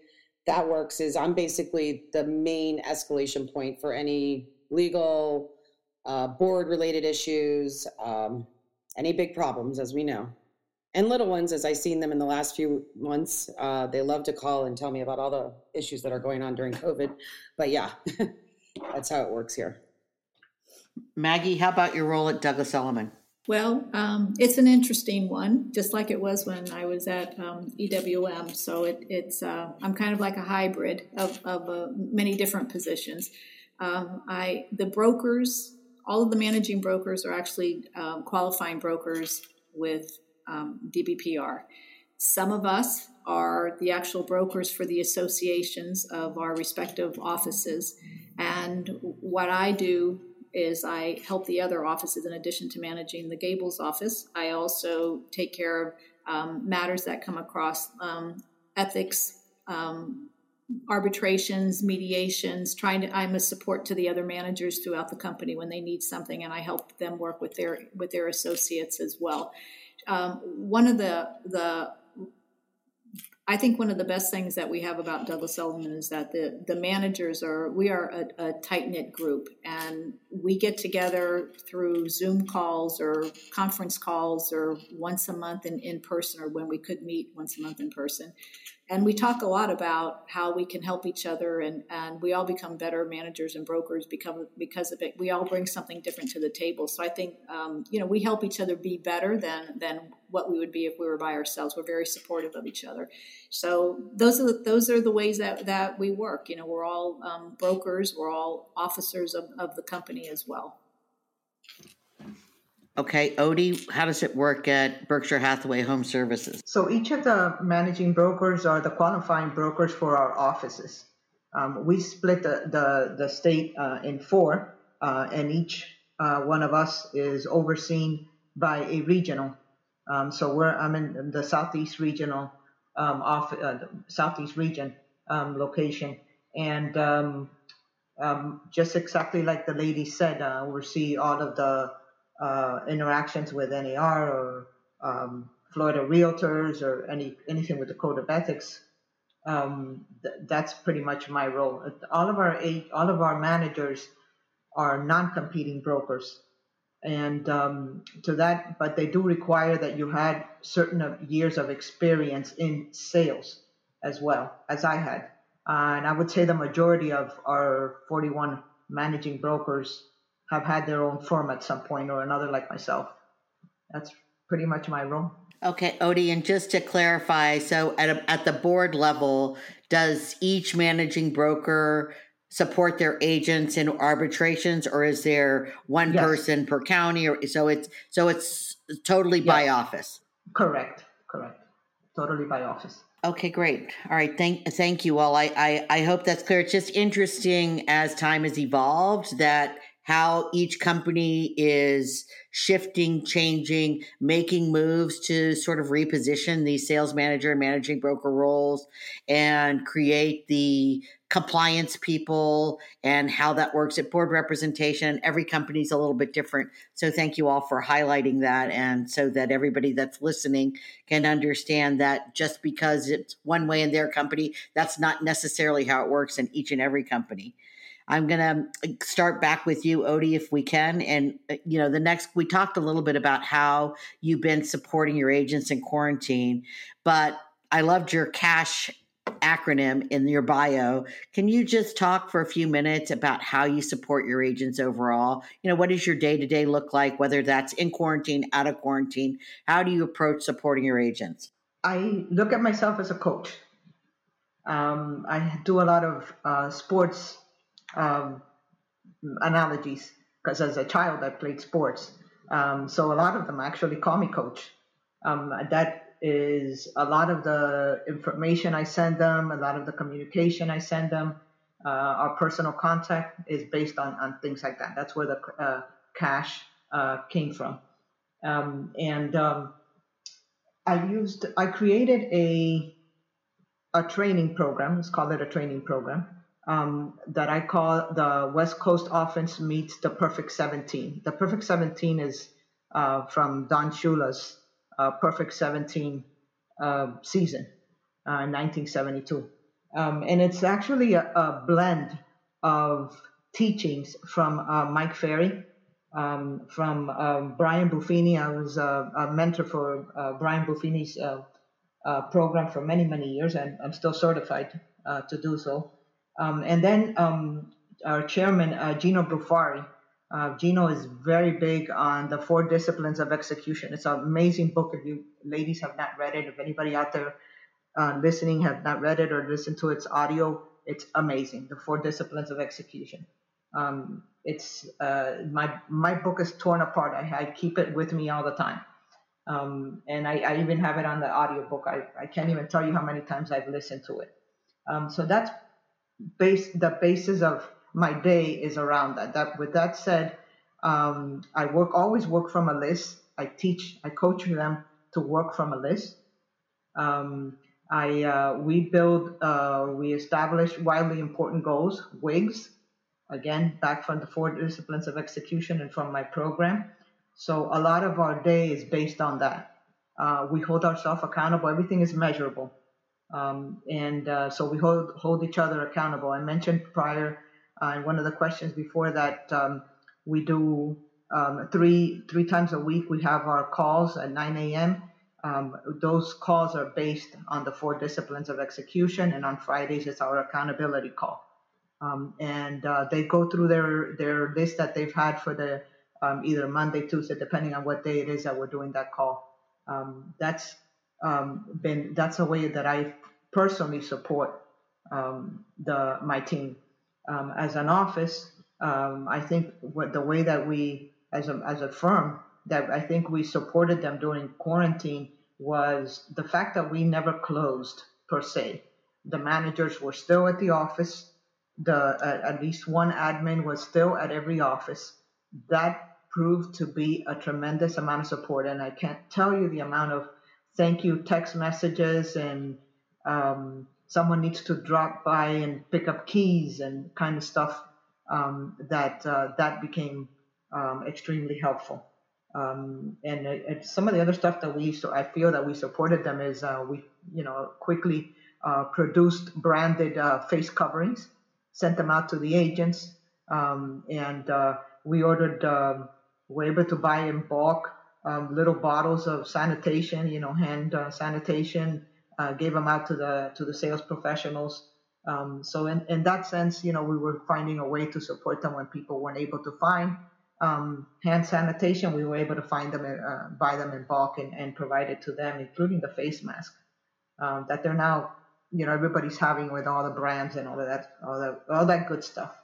[0.47, 5.51] that works is I'm basically the main escalation point for any legal,
[6.05, 8.47] uh, board related issues, um,
[8.97, 10.29] any big problems, as we know
[10.97, 14.25] and little ones as i've seen them in the last few months uh, they love
[14.25, 17.15] to call and tell me about all the issues that are going on during covid
[17.57, 17.91] but yeah
[18.93, 19.81] that's how it works here
[21.15, 23.13] maggie how about your role at douglas elliman
[23.49, 27.73] well, um, it's an interesting one, just like it was when I was at um,
[27.79, 28.57] EWM.
[28.57, 32.71] So it, it's uh, I'm kind of like a hybrid of, of uh, many different
[32.71, 33.31] positions.
[33.79, 39.43] Um, I the brokers, all of the managing brokers are actually um, qualifying brokers
[39.75, 41.61] with um, DBPR.
[42.19, 47.97] Some of us are the actual brokers for the associations of our respective offices.
[48.39, 50.21] And what I do
[50.55, 54.29] is I help the other offices in addition to managing the Gables office.
[54.35, 55.95] I also take care of
[56.27, 58.43] um, matters that come across um,
[58.77, 60.31] ethics, um,
[60.89, 65.69] arbitrations, mediations, trying to I'm a support to the other managers throughout the company when
[65.69, 69.53] they need something and I help them work with their with their associates as well
[70.07, 71.93] um, one of the the
[73.49, 76.33] I think one of the best things that we have about Douglas Elliman is that
[76.33, 81.53] the the managers are we are a, a tight knit group, and we get together
[81.69, 86.67] through Zoom calls or conference calls or once a month in, in person, or when
[86.67, 88.33] we could meet once a month in person,
[88.89, 92.33] and we talk a lot about how we can help each other and, and we
[92.33, 95.15] all become better managers and brokers because, because of it.
[95.19, 96.87] We all bring something different to the table.
[96.87, 100.51] So i think um, you know we help each other be better than than what
[100.51, 101.75] we would be if we were by ourselves.
[101.77, 103.09] We're very supportive of each other.
[103.49, 103.71] So
[104.23, 106.51] those are the, those are the ways that, that we work.
[106.51, 110.77] You know, we're all um, brokers, we're all officers of, of the company as well.
[112.99, 116.63] Okay, Odie, how does it work at Berkshire Hathaway Home Services?
[116.67, 121.05] So each of the managing brokers are the qualifying brokers for our offices.
[121.59, 125.87] Um, we split the, the, the state uh, in four, uh, and each
[126.19, 129.55] uh, one of us is overseen by a regional.
[130.09, 132.53] Um, so we're I'm in the southeast regional
[132.97, 134.95] um, off uh, southeast region
[135.29, 136.19] um, location,
[136.57, 137.51] and um,
[138.21, 141.93] um, just exactly like the lady said, uh, we see all of the
[142.41, 144.69] uh, interactions with NAR or
[145.03, 148.81] um, Florida Realtors or any anything with the code of ethics.
[150.23, 151.85] Th- that's pretty much my role.
[152.11, 154.09] All of our eight, all of our managers
[154.77, 156.41] are non-competing brokers,
[157.07, 162.53] and um, to that, but they do require that you had certain years of experience
[162.53, 163.61] in sales
[164.03, 165.29] as well as I had.
[165.69, 170.03] Uh, and I would say the majority of our 41 managing brokers
[170.51, 173.09] have had their own firm at some point or another, like myself.
[173.91, 174.11] That's
[174.49, 175.31] pretty much my role.
[175.63, 179.57] Okay, Odie, and just to clarify, so at a, at the board level,
[179.89, 182.15] does each managing broker
[182.49, 186.25] support their agents in arbitrations, or is there one yes.
[186.25, 189.47] person per county, or so it's so it's totally yes.
[189.47, 190.21] by office?
[190.55, 191.61] Correct, correct,
[192.15, 193.03] totally by office.
[193.25, 193.91] Okay, great.
[194.09, 195.35] All right, thank thank you all.
[195.35, 196.61] I, I I hope that's clear.
[196.61, 204.71] It's just interesting as time has evolved that how each company is shifting, changing, making
[204.71, 208.87] moves to sort of reposition these sales manager and managing broker roles
[209.27, 215.19] and create the compliance people and how that works at board representation.
[215.25, 216.71] Every company is a little bit different.
[216.95, 222.01] So thank you all for highlighting that and so that everybody that's listening can understand
[222.01, 226.39] that just because it's one way in their company, that's not necessarily how it works
[226.39, 227.57] in each and every company.
[228.09, 228.41] I'm going
[228.85, 231.03] to start back with you, Odie, if we can.
[231.03, 234.65] And, uh, you know, the next, we talked a little bit about how you've been
[234.65, 236.63] supporting your agents in quarantine,
[237.05, 237.39] but
[237.73, 238.91] I loved your cash
[239.41, 241.05] acronym in your bio.
[241.33, 245.43] Can you just talk for a few minutes about how you support your agents overall?
[245.63, 248.69] You know, what does your day to day look like, whether that's in quarantine, out
[248.69, 249.39] of quarantine?
[249.67, 251.51] How do you approach supporting your agents?
[251.83, 253.53] I look at myself as a coach.
[254.65, 257.39] Um, I do a lot of uh, sports
[257.97, 258.43] um,
[259.41, 262.13] analogies because as a child I played sports.
[262.51, 264.71] Um, so a lot of them actually call me coach.
[265.25, 269.93] Um, that is a lot of the information I send them, a lot of the
[269.93, 271.35] communication I send them,
[271.85, 274.95] uh, our personal contact is based on, on things like that.
[274.97, 275.83] That's where the uh,
[276.15, 276.61] cash
[276.93, 277.81] uh, came from.
[278.45, 279.75] Um, and um,
[280.87, 282.93] I used, I created a
[283.95, 284.97] a training program.
[284.97, 286.27] Let's call it a training program
[286.67, 291.23] um, that I call the West Coast offense meets the perfect 17.
[291.25, 292.49] The perfect 17 is
[292.95, 294.59] uh, from Don Shula's
[294.99, 296.25] uh, perfect 17
[296.81, 297.67] uh, season,
[298.25, 299.37] 1972.
[299.95, 302.19] Uh, um, and it's actually a, a, blend
[302.63, 303.21] of
[303.55, 305.63] teachings from uh, Mike Ferry,
[306.15, 308.41] um, from um, Brian Buffini.
[308.41, 311.17] I was a, a mentor for uh, Brian Buffini's
[312.31, 314.81] program for many, many years, and I'm still certified
[315.29, 315.96] to do so.
[316.39, 317.73] Um, and then um,
[318.05, 319.87] our chairman, uh, Gino Blefari.
[320.29, 323.93] Uh, Gino is very big on the four disciplines of execution.
[323.95, 324.91] It's an amazing book.
[324.93, 327.37] If you ladies have not read it, if anybody out there
[327.97, 331.69] uh, listening have not read it or listened to its audio, it's amazing.
[331.71, 333.25] The four disciplines of execution.
[333.75, 337.15] Um, it's uh, my my book is torn apart.
[337.15, 338.81] I, I, keep it with me all the time,
[339.47, 341.85] um, and I, I, even have it on the audio book.
[341.87, 344.33] I, I can't even tell you how many times I've listened to it.
[344.89, 345.51] Um, so that's
[346.39, 349.35] base the basis of my day is around that.
[349.35, 350.37] That with that said,
[350.83, 353.19] um, I work always work from a list.
[353.39, 354.79] I teach, I coach them
[355.13, 356.17] to work from a list.
[356.97, 357.57] Um,
[357.91, 362.69] I uh, we build, uh, we establish wildly important goals, WIGs.
[363.31, 366.85] Again, back from the four disciplines of execution and from my program.
[367.35, 369.73] So a lot of our day is based on that.
[370.19, 371.69] Uh, we hold ourselves accountable.
[371.69, 372.73] Everything is measurable.
[373.33, 376.31] Um, and uh, so we hold, hold each other accountable.
[376.31, 377.39] I mentioned prior
[377.83, 379.83] uh, in one of the questions before that um,
[380.27, 380.97] we do
[381.35, 383.05] um, three three times a week.
[383.11, 385.03] We have our calls at 9 a.m.
[385.45, 390.21] Um, those calls are based on the four disciplines of execution, and on Fridays it's
[390.23, 391.43] our accountability call.
[392.01, 395.83] Um, and uh, they go through their their list that they've had for the
[396.23, 399.43] um, either Monday, Tuesday, depending on what day it is that we're doing that call.
[400.39, 400.77] That's
[401.23, 403.15] um, been that's a way that I
[403.53, 404.63] personally support
[405.11, 406.77] um, the my team.
[407.29, 408.49] Um, as an office,
[408.81, 413.01] um, I think what the way that we as a as a firm that I
[413.01, 418.83] think we supported them during quarantine was the fact that we never closed per se.
[419.25, 421.31] The managers were still at the office.
[421.79, 425.13] The uh, at least one admin was still at every office.
[425.69, 429.81] That proved to be a tremendous amount of support, and I can't tell you the
[429.81, 430.29] amount of
[430.77, 432.77] thank you text messages and
[433.25, 437.83] um, someone needs to drop by and pick up keys and kind of stuff
[438.31, 440.29] um, that uh, that became
[440.73, 442.05] um, extremely helpful.
[442.55, 445.75] Um, and it, some of the other stuff that we so I feel that we
[445.75, 448.33] supported them is uh, we you know quickly
[448.65, 451.29] uh, produced branded uh, face coverings,
[451.73, 453.13] sent them out to the agents,
[453.51, 456.09] um, and uh, we ordered um,
[456.49, 457.93] we're able to buy in bulk
[458.27, 462.07] um, little bottles of sanitation, you know, hand uh, sanitation.
[462.39, 464.91] Uh, gave them out to the to the sales professionals.
[465.27, 468.61] Um, so in, in that sense, you know, we were finding a way to support
[468.61, 470.19] them when people weren't able to find
[470.61, 472.13] um, hand sanitation.
[472.13, 475.23] We were able to find them, uh, buy them in bulk, and, and provide it
[475.23, 476.75] to them, including the face mask
[477.39, 478.33] um, that they're now,
[478.71, 481.87] you know, everybody's having with all the brands and all of that, all that, all
[481.87, 482.55] that good stuff.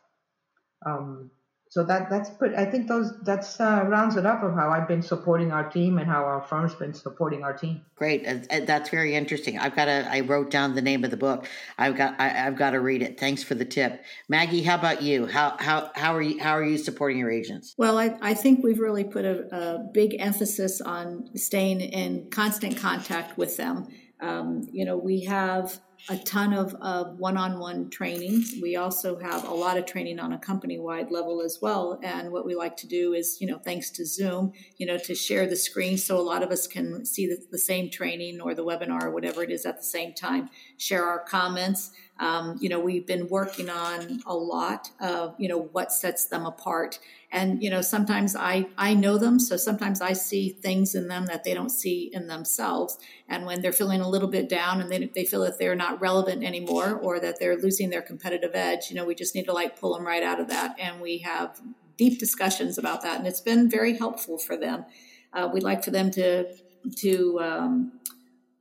[0.84, 1.30] Um,
[1.72, 4.86] so that that's pretty, I think those that's uh, rounds it up of how I've
[4.86, 7.80] been supporting our team and how our firm's been supporting our team.
[7.96, 8.26] Great,
[8.66, 9.58] that's very interesting.
[9.58, 10.06] I've got to.
[10.06, 11.48] I wrote down the name of the book.
[11.78, 12.20] I've got.
[12.20, 13.18] I, have got to read it.
[13.18, 14.62] Thanks for the tip, Maggie.
[14.62, 15.24] How about you?
[15.24, 17.74] How how how are you how are you supporting your agents?
[17.78, 22.76] Well, I, I think we've really put a, a big emphasis on staying in constant
[22.76, 23.88] contact with them.
[24.20, 28.54] Um, you know, we have a ton of, of one-on-one trainings.
[28.60, 32.00] We also have a lot of training on a company-wide level as well.
[32.02, 35.14] And what we like to do is, you know, thanks to Zoom, you know, to
[35.14, 38.54] share the screen so a lot of us can see the, the same training or
[38.54, 41.92] the webinar or whatever it is at the same time, share our comments.
[42.22, 46.46] Um, you know, we've been working on a lot of, you know, what sets them
[46.46, 47.00] apart.
[47.32, 49.40] And, you know, sometimes I, I know them.
[49.40, 52.96] So sometimes I see things in them that they don't see in themselves.
[53.28, 56.00] And when they're feeling a little bit down and they, they feel that they're not
[56.00, 59.52] relevant anymore or that they're losing their competitive edge, you know, we just need to
[59.52, 60.76] like pull them right out of that.
[60.78, 61.60] And we have
[61.96, 63.18] deep discussions about that.
[63.18, 64.84] And it's been very helpful for them.
[65.32, 66.54] Uh, we'd like for them to,
[66.98, 67.92] to, um,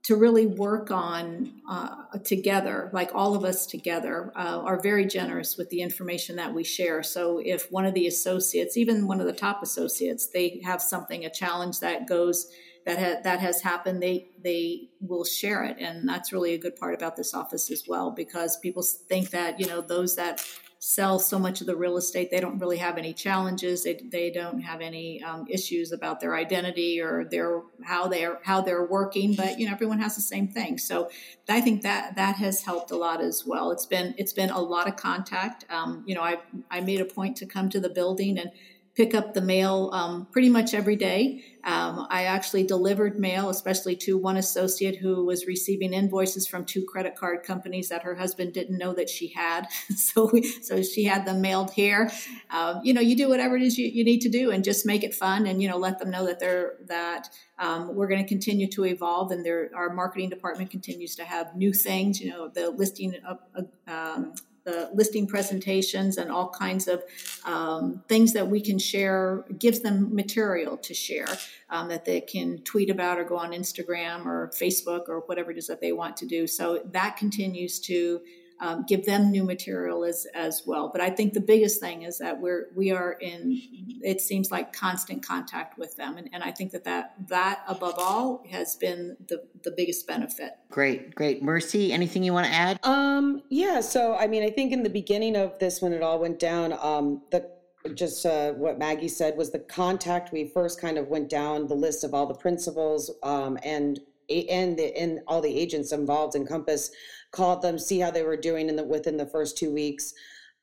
[0.04, 5.58] to really work on uh, together, like all of us together, uh, are very generous
[5.58, 7.04] with the information that we share.
[7.04, 11.24] So if one of the associates, even one of the top associates, they have something,
[11.24, 12.48] a challenge that goes
[12.86, 16.76] that ha- that has happened, they they will share it, and that's really a good
[16.76, 20.44] part about this office as well, because people think that you know those that
[20.84, 22.32] sell so much of the real estate.
[22.32, 23.84] They don't really have any challenges.
[23.84, 28.62] They, they don't have any um, issues about their identity or their how they're how
[28.62, 29.36] they're working.
[29.36, 30.80] But you know, everyone has the same thing.
[30.80, 31.12] So
[31.48, 33.70] I think that that has helped a lot as well.
[33.70, 35.66] It's been it's been a lot of contact.
[35.70, 36.40] Um, you know, I
[36.72, 38.52] I made a point to come to the building and
[38.96, 41.44] pick up the mail um, pretty much every day.
[41.64, 46.84] Um, I actually delivered mail, especially to one associate who was receiving invoices from two
[46.86, 49.68] credit card companies that her husband didn't know that she had.
[49.96, 52.12] so, so she had them mailed here.
[52.50, 54.86] Um, you know, you do whatever it is you, you, need to do, and just
[54.86, 58.22] make it fun, and you know, let them know that they're that um, we're going
[58.22, 62.20] to continue to evolve, and our marketing department continues to have new things.
[62.20, 63.40] You know, the listing of.
[63.88, 67.04] Um, the listing presentations and all kinds of
[67.46, 71.28] um, things that we can share gives them material to share
[71.70, 75.58] um, that they can tweet about or go on instagram or facebook or whatever it
[75.58, 76.48] is that they want to do.
[76.48, 78.22] So that continues to
[78.62, 80.90] um, give them new material as as well.
[80.92, 83.60] But I think the biggest thing is that we're we are in
[84.04, 87.96] it seems like constant contact with them, and, and I think that, that that above
[87.98, 90.52] all has been the the biggest benefit.
[90.70, 91.92] Great, great, Mercy.
[91.92, 92.80] Anything you want to add?
[92.84, 93.82] Um, yeah.
[93.82, 96.74] So I mean, I think in the beginning of this, when it all went down,
[96.80, 97.50] um, the
[97.96, 100.32] just uh, what Maggie said was the contact.
[100.32, 104.78] We first kind of went down the list of all the principals um, and and
[104.78, 106.92] the, and all the agents involved in Compass
[107.32, 110.14] called them, see how they were doing in the within the first two weeks.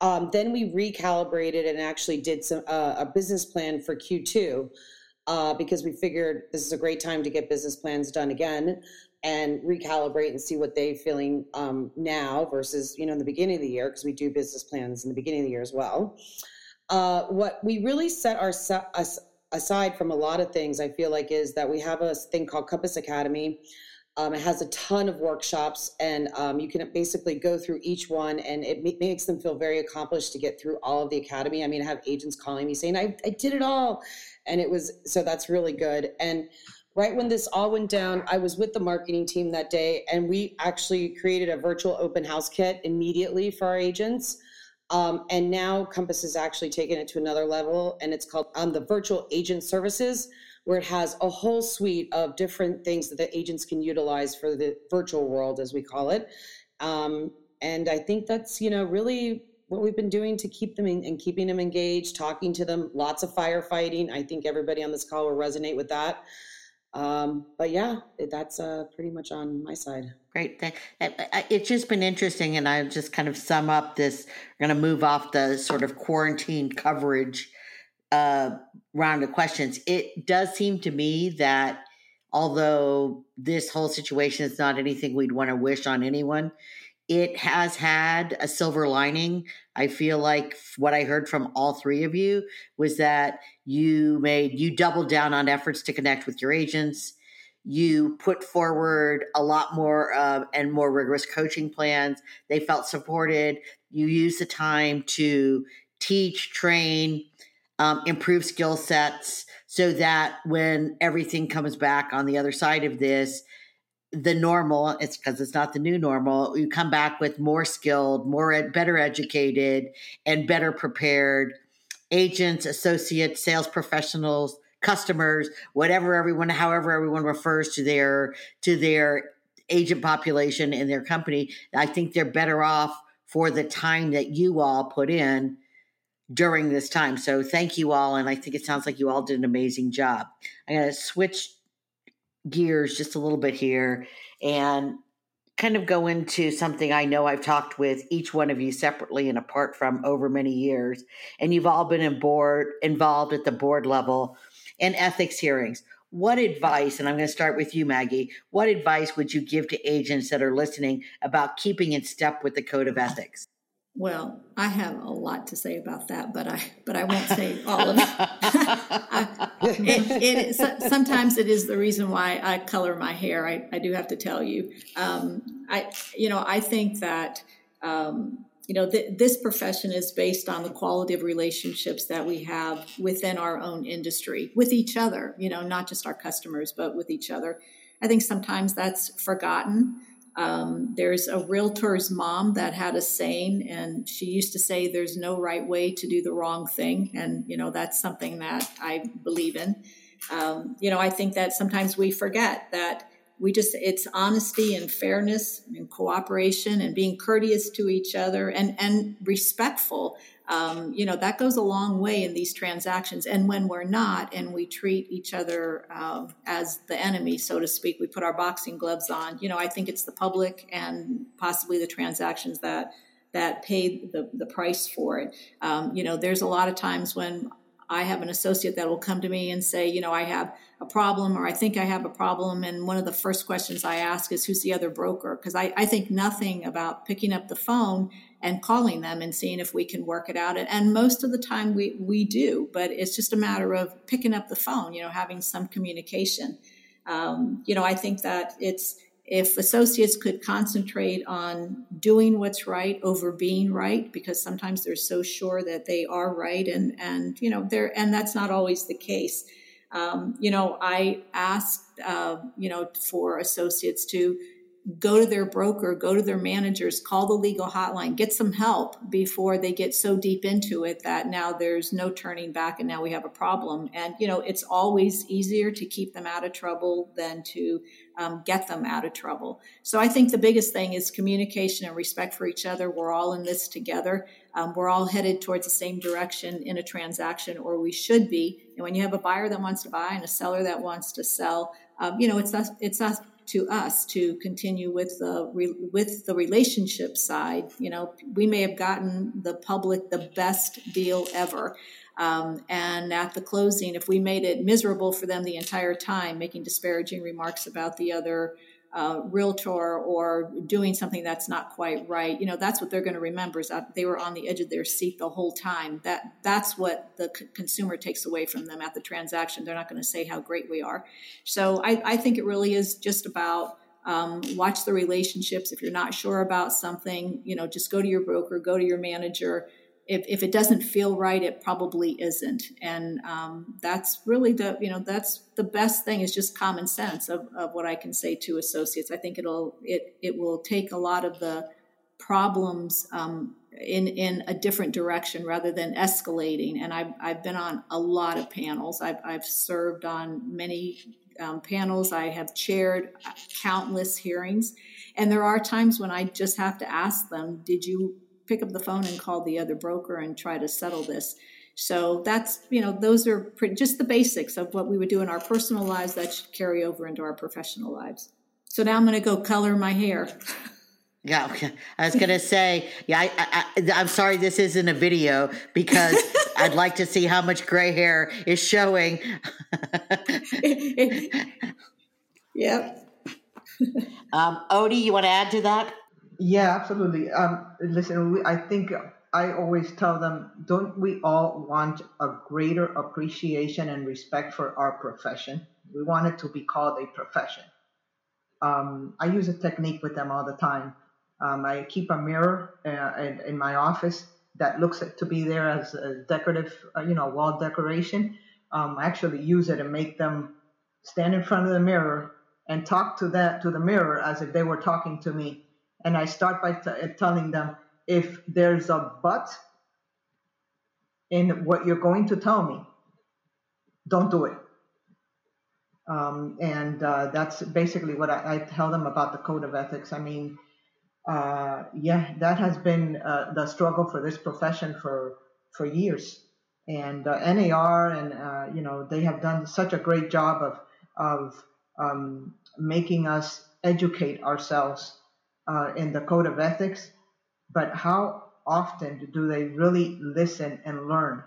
[0.00, 4.70] Um, then we recalibrated and actually did some uh, a business plan for Q2
[5.26, 8.82] uh, because we figured this is a great time to get business plans done again
[9.24, 13.56] and recalibrate and see what they're feeling um, now versus you know in the beginning
[13.56, 15.72] of the year because we do business plans in the beginning of the year as
[15.72, 16.16] well.
[16.90, 18.52] Uh, what we really set our
[19.52, 22.46] aside from a lot of things, I feel like is that we have a thing
[22.46, 23.60] called Compass Academy
[24.18, 28.10] um, it has a ton of workshops, and um, you can basically go through each
[28.10, 31.18] one, and it ma- makes them feel very accomplished to get through all of the
[31.18, 31.62] academy.
[31.62, 34.02] I mean, I have agents calling me saying, I, I did it all.
[34.46, 36.10] And it was so that's really good.
[36.18, 36.48] And
[36.96, 40.28] right when this all went down, I was with the marketing team that day, and
[40.28, 44.38] we actually created a virtual open house kit immediately for our agents.
[44.90, 48.72] Um, and now Compass has actually taken it to another level, and it's called um,
[48.72, 50.28] the Virtual Agent Services,
[50.68, 54.54] where it has a whole suite of different things that the agents can utilize for
[54.54, 56.28] the virtual world, as we call it.
[56.80, 57.30] Um,
[57.62, 61.06] and I think that's you know really what we've been doing to keep them in,
[61.06, 64.10] and keeping them engaged, talking to them, lots of firefighting.
[64.12, 66.22] I think everybody on this call will resonate with that.
[66.92, 68.00] Um, but yeah,
[68.30, 70.12] that's uh, pretty much on my side.
[70.32, 70.62] Great.
[71.00, 74.26] It's just been interesting, and I'll just kind of sum up this.
[74.60, 77.50] We're going to move off the sort of quarantine coverage
[78.12, 78.50] uh,
[78.94, 79.80] round of questions.
[79.86, 81.84] It does seem to me that
[82.32, 86.52] although this whole situation is not anything we'd want to wish on anyone,
[87.08, 89.46] it has had a silver lining.
[89.74, 92.42] I feel like what I heard from all three of you
[92.76, 97.14] was that you made you doubled down on efforts to connect with your agents.
[97.64, 102.20] You put forward a lot more uh, and more rigorous coaching plans.
[102.48, 103.58] They felt supported.
[103.90, 105.64] You used the time to
[106.00, 107.24] teach, train,
[107.78, 112.98] um, improve skill sets so that when everything comes back on the other side of
[112.98, 113.42] this,
[114.12, 118.26] the normal it's because it's not the new normal you come back with more skilled
[118.26, 119.88] more ed, better educated
[120.24, 121.52] and better prepared
[122.10, 129.24] agents associates sales professionals customers whatever everyone however everyone refers to their to their
[129.68, 134.60] agent population in their company i think they're better off for the time that you
[134.60, 135.58] all put in
[136.32, 139.22] during this time so thank you all and i think it sounds like you all
[139.22, 140.26] did an amazing job
[140.68, 141.50] i'm going to switch
[142.48, 144.06] gears just a little bit here
[144.42, 144.98] and
[145.58, 149.28] kind of go into something I know I've talked with each one of you separately
[149.28, 151.02] and apart from over many years,
[151.40, 154.36] and you've all been in board involved at the board level
[154.78, 155.82] in ethics hearings.
[156.10, 159.68] What advice, and I'm going to start with you, Maggie, what advice would you give
[159.68, 163.46] to agents that are listening about keeping in step with the code of ethics?
[163.98, 167.64] Well, I have a lot to say about that, but I but I won't say
[167.64, 168.08] all of it.
[168.08, 170.54] I, it,
[170.88, 173.44] sometimes it is the reason why I color my hair.
[173.44, 174.70] I, I do have to tell you.
[174.94, 177.42] Um, I you know I think that
[177.82, 182.44] um, you know th- this profession is based on the quality of relationships that we
[182.44, 185.34] have within our own industry with each other.
[185.38, 187.58] You know, not just our customers, but with each other.
[188.00, 190.02] I think sometimes that's forgotten.
[190.38, 195.16] Um, there's a realtor's mom that had a saying, and she used to say, There's
[195.16, 197.10] no right way to do the wrong thing.
[197.14, 199.82] And, you know, that's something that I believe in.
[200.30, 203.10] Um, you know, I think that sometimes we forget that
[203.40, 208.76] we just, it's honesty and fairness and cooperation and being courteous to each other and,
[208.78, 210.18] and respectful
[210.48, 213.26] um, you know that goes a long way in these transactions.
[213.26, 217.68] And when we're not and we treat each other uh, as the enemy so to
[217.68, 221.26] speak we put our boxing gloves on you know i think it's the public and
[221.36, 222.92] possibly the transactions that
[223.32, 225.34] that paid the, the price for it.
[225.60, 227.50] Um, you know there's a lot of times when
[227.90, 230.54] i have an associate that will come to me and say you know i have
[230.80, 232.64] a problem or i think i have a problem.
[232.64, 235.36] And one of the first questions i ask is who's the other broker?
[235.36, 238.10] Because I, I think nothing about picking up the phone
[238.40, 240.56] and calling them and seeing if we can work it out.
[240.56, 244.32] And most of the time we, we do, but it's just a matter of picking
[244.32, 246.58] up the phone, you know, having some communication.
[247.06, 248.96] Um, you know, I think that it's,
[249.30, 255.22] if associates could concentrate on doing what's right over being right, because sometimes they're so
[255.22, 258.94] sure that they are right and, and, you know, they're, and that's not always the
[258.94, 259.44] case.
[259.90, 264.38] Um, you know, I asked, uh, you know, for associates to,
[264.98, 268.96] go to their broker, go to their managers, call the legal hotline, get some help
[269.10, 273.02] before they get so deep into it that now there's no turning back and now
[273.02, 273.90] we have a problem.
[273.92, 277.82] And, you know, it's always easier to keep them out of trouble than to
[278.16, 279.60] um, get them out of trouble.
[279.82, 282.90] So I think the biggest thing is communication and respect for each other.
[282.90, 284.26] We're all in this together.
[284.54, 288.64] Um, we're all headed towards the same direction in a transaction, or we should be.
[288.76, 291.12] And when you have a buyer that wants to buy and a seller that wants
[291.12, 293.18] to sell, um, you know, it's us, it's us
[293.48, 295.50] to us to continue with the
[295.92, 297.70] with the relationship side.
[297.78, 301.76] You know, we may have gotten the public the best deal ever.
[302.18, 306.36] Um, and at the closing, if we made it miserable for them the entire time,
[306.38, 308.56] making disparaging remarks about the other
[308.98, 313.14] uh, realtor or doing something that's not quite right, you know, that's what they're going
[313.14, 316.00] to remember is that they were on the edge of their seat the whole time.
[316.02, 319.64] That that's what the c- consumer takes away from them at the transaction.
[319.64, 321.04] They're not going to say how great we are.
[321.44, 325.70] So I, I think it really is just about um, watch the relationships.
[325.70, 328.84] If you're not sure about something, you know, just go to your broker, go to
[328.84, 329.68] your manager,
[330.08, 332.64] if, if it doesn't feel right, it probably isn't.
[332.80, 337.28] And um, that's really the, you know, that's the best thing is just common sense
[337.28, 339.10] of, of what I can say to associates.
[339.10, 341.68] I think it'll, it, it will take a lot of the
[342.18, 346.80] problems um, in, in a different direction rather than escalating.
[346.80, 349.02] And I've, I've been on a lot of panels.
[349.02, 351.00] I've, I've served on many
[351.38, 352.12] um, panels.
[352.12, 353.10] I have chaired
[353.62, 354.74] countless hearings.
[355.16, 358.16] And there are times when I just have to ask them, did you
[358.48, 361.36] pick up the phone and call the other broker and try to settle this.
[361.74, 365.20] So that's, you know, those are pretty, just the basics of what we would do
[365.20, 368.30] in our personal lives that should carry over into our professional lives.
[368.64, 370.28] So now I'm going to go color my hair.
[371.24, 371.52] Yeah,
[371.98, 376.16] I was gonna say, yeah, I, I, I'm sorry this isn't a video because
[376.56, 379.18] I'd like to see how much gray hair is showing.
[382.54, 383.04] yep.
[384.32, 385.92] um, Odie, you want to add to that?
[386.38, 387.30] Yeah, absolutely.
[387.30, 388.92] Um, listen, we, I think
[389.32, 394.98] I always tell them, don't we all want a greater appreciation and respect for our
[395.00, 395.66] profession?
[395.94, 397.64] We want it to be called a profession.
[398.62, 400.94] Um, I use a technique with them all the time.
[401.40, 404.26] Um, I keep a mirror uh, in, in, my office
[404.56, 408.36] that looks to be there as a decorative, uh, you know, wall decoration.
[408.72, 410.56] Um, I actually use it and make them
[411.04, 412.32] stand in front of the mirror
[412.68, 415.62] and talk to that to the mirror as if they were talking to me
[416.08, 419.50] and I start by t- telling them if there's a but
[421.30, 422.80] in what you're going to tell me,
[424.08, 424.56] don't do it.
[426.08, 430.14] Um, and uh, that's basically what I, I, tell them about the code of ethics.
[430.14, 430.56] I mean,
[431.28, 435.34] uh, yeah, that has been uh, the struggle for this profession for
[435.72, 436.40] for years.
[436.88, 440.80] And uh, NAR and uh, you know they have done such a great job of
[441.18, 441.62] of
[441.98, 445.17] um, making us educate ourselves
[445.68, 447.10] uh, in the code of ethics,
[447.72, 451.44] but how often do they really listen and learn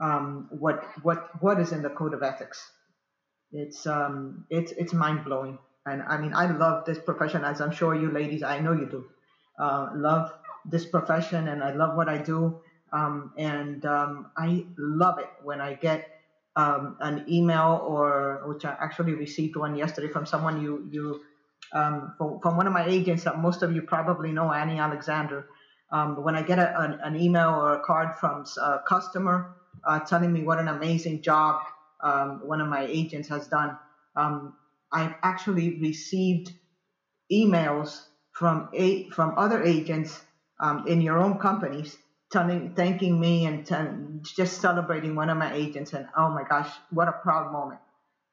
[0.00, 2.72] um, what what what is in the code of ethics?
[3.52, 7.70] It's um, it's it's mind blowing, and I mean I love this profession, as I'm
[7.72, 9.06] sure you ladies, I know you do,
[9.58, 10.32] uh, love
[10.64, 12.60] this profession, and I love what I do,
[12.92, 16.02] um, and um, I love it when I get
[16.56, 21.20] um, an email or which I actually received one yesterday from someone you you
[21.72, 25.46] um, from, from, one of my agents that most of you probably know, Annie Alexander.
[25.90, 29.54] Um, when I get a, an, an, email or a card from a customer
[29.86, 31.60] uh, telling me what an amazing job
[32.02, 33.76] um, one of my agents has done,
[34.16, 34.54] um,
[34.90, 36.52] I've actually received
[37.30, 38.00] emails
[38.32, 40.20] from a, from other agents
[40.60, 41.96] um, in your own companies
[42.32, 45.92] telling, thanking me and t- just celebrating one of my agents.
[45.92, 47.80] And oh my gosh, what a proud moment.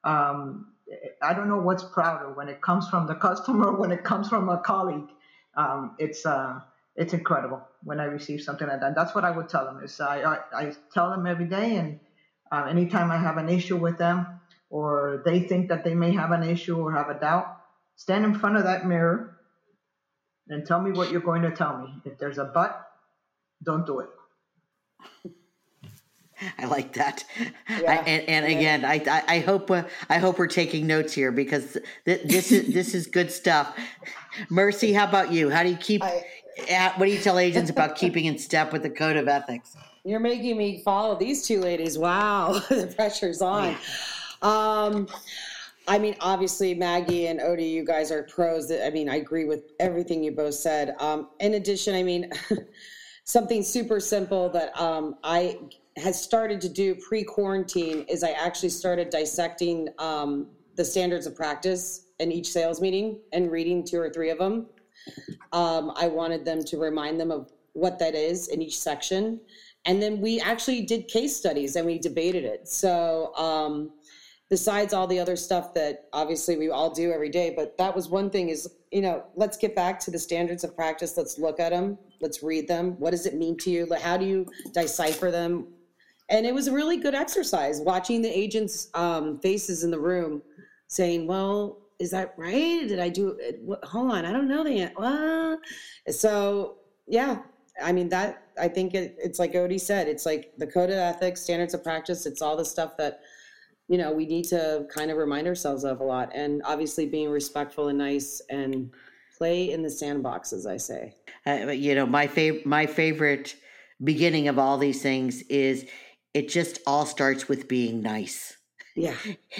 [0.04, 0.74] Um,
[1.22, 4.50] I don't know what's prouder when it comes from the customer, when it comes from
[4.50, 5.10] a colleague.
[5.56, 6.60] Um, it's uh,
[6.96, 8.96] it's incredible when I receive something like that.
[8.96, 9.82] That's what I would tell them.
[9.84, 12.00] Is I I, I tell them every day, and
[12.52, 14.26] uh, anytime I have an issue with them,
[14.70, 17.58] or they think that they may have an issue or have a doubt,
[17.96, 19.38] stand in front of that mirror
[20.48, 21.94] and tell me what you're going to tell me.
[22.06, 22.88] If there's a but,
[23.64, 24.10] don't do it.
[26.58, 27.24] I like that.
[27.70, 27.92] Yeah.
[27.92, 31.78] I, and, and again, I, I, hope uh, I hope we're taking notes here because
[32.06, 33.78] th- this is this is good stuff.
[34.50, 35.50] Mercy, how about you?
[35.50, 36.04] How do you keep?
[36.04, 36.24] I,
[36.96, 39.76] what do you tell agents about keeping in step with the code of ethics?
[40.04, 41.98] You're making me follow these two ladies.
[41.98, 43.76] Wow, the pressure's on.
[44.42, 45.08] Um,
[45.88, 48.72] I mean, obviously, Maggie and Odie, you guys are pros.
[48.72, 50.96] I mean, I agree with everything you both said.
[51.00, 52.32] Um, in addition, I mean,
[53.24, 55.58] something super simple that um, I
[56.00, 61.36] has started to do pre quarantine is I actually started dissecting um, the standards of
[61.36, 64.68] practice in each sales meeting and reading two or three of them.
[65.52, 69.40] Um, I wanted them to remind them of what that is in each section.
[69.86, 72.68] And then we actually did case studies and we debated it.
[72.68, 73.92] So, um,
[74.50, 78.10] besides all the other stuff that obviously we all do every day, but that was
[78.10, 81.16] one thing is, you know, let's get back to the standards of practice.
[81.16, 81.98] Let's look at them.
[82.20, 83.00] Let's read them.
[83.00, 83.88] What does it mean to you?
[84.02, 85.68] How do you decipher them?
[86.30, 90.42] And it was a really good exercise watching the agents' um, faces in the room,
[90.88, 92.88] saying, "Well, is that right?
[92.88, 93.62] Did I do it?
[93.84, 95.60] Hold on, I don't know the well."
[96.10, 96.78] So
[97.08, 97.40] yeah,
[97.84, 100.98] I mean that I think it, it's like Odie said, it's like the code of
[100.98, 102.26] ethics, standards of practice.
[102.26, 103.22] It's all the stuff that
[103.88, 107.30] you know we need to kind of remind ourselves of a lot, and obviously being
[107.30, 108.92] respectful and nice and
[109.38, 111.16] play in the sandbox, as I say.
[111.48, 113.56] Uh, you know, my favorite my favorite
[114.04, 115.86] beginning of all these things is
[116.40, 118.56] it just all starts with being nice.
[118.96, 119.16] Yeah.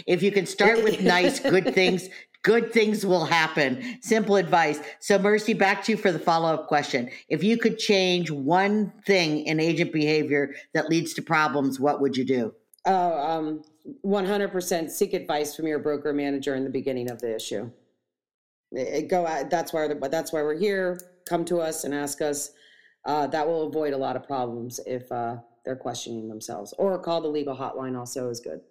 [0.08, 2.08] If you can start with nice, good things,
[2.42, 3.98] good things will happen.
[4.02, 4.80] Simple advice.
[5.02, 7.10] So, Mercy, back to you for the follow up question.
[7.28, 12.16] If you could change one thing in agent behavior that leads to problems, what would
[12.16, 12.54] you do?
[12.86, 13.62] Oh, um,
[14.06, 17.70] 100% seek advice from your broker manager in the beginning of the issue.
[18.72, 20.98] It, go out, that's why that's why we're here.
[21.28, 22.52] Come to us and ask us.
[23.06, 26.74] Uh, that will avoid a lot of problems if uh, they're questioning themselves.
[26.78, 27.98] Or call the legal hotline.
[27.98, 28.62] Also is good.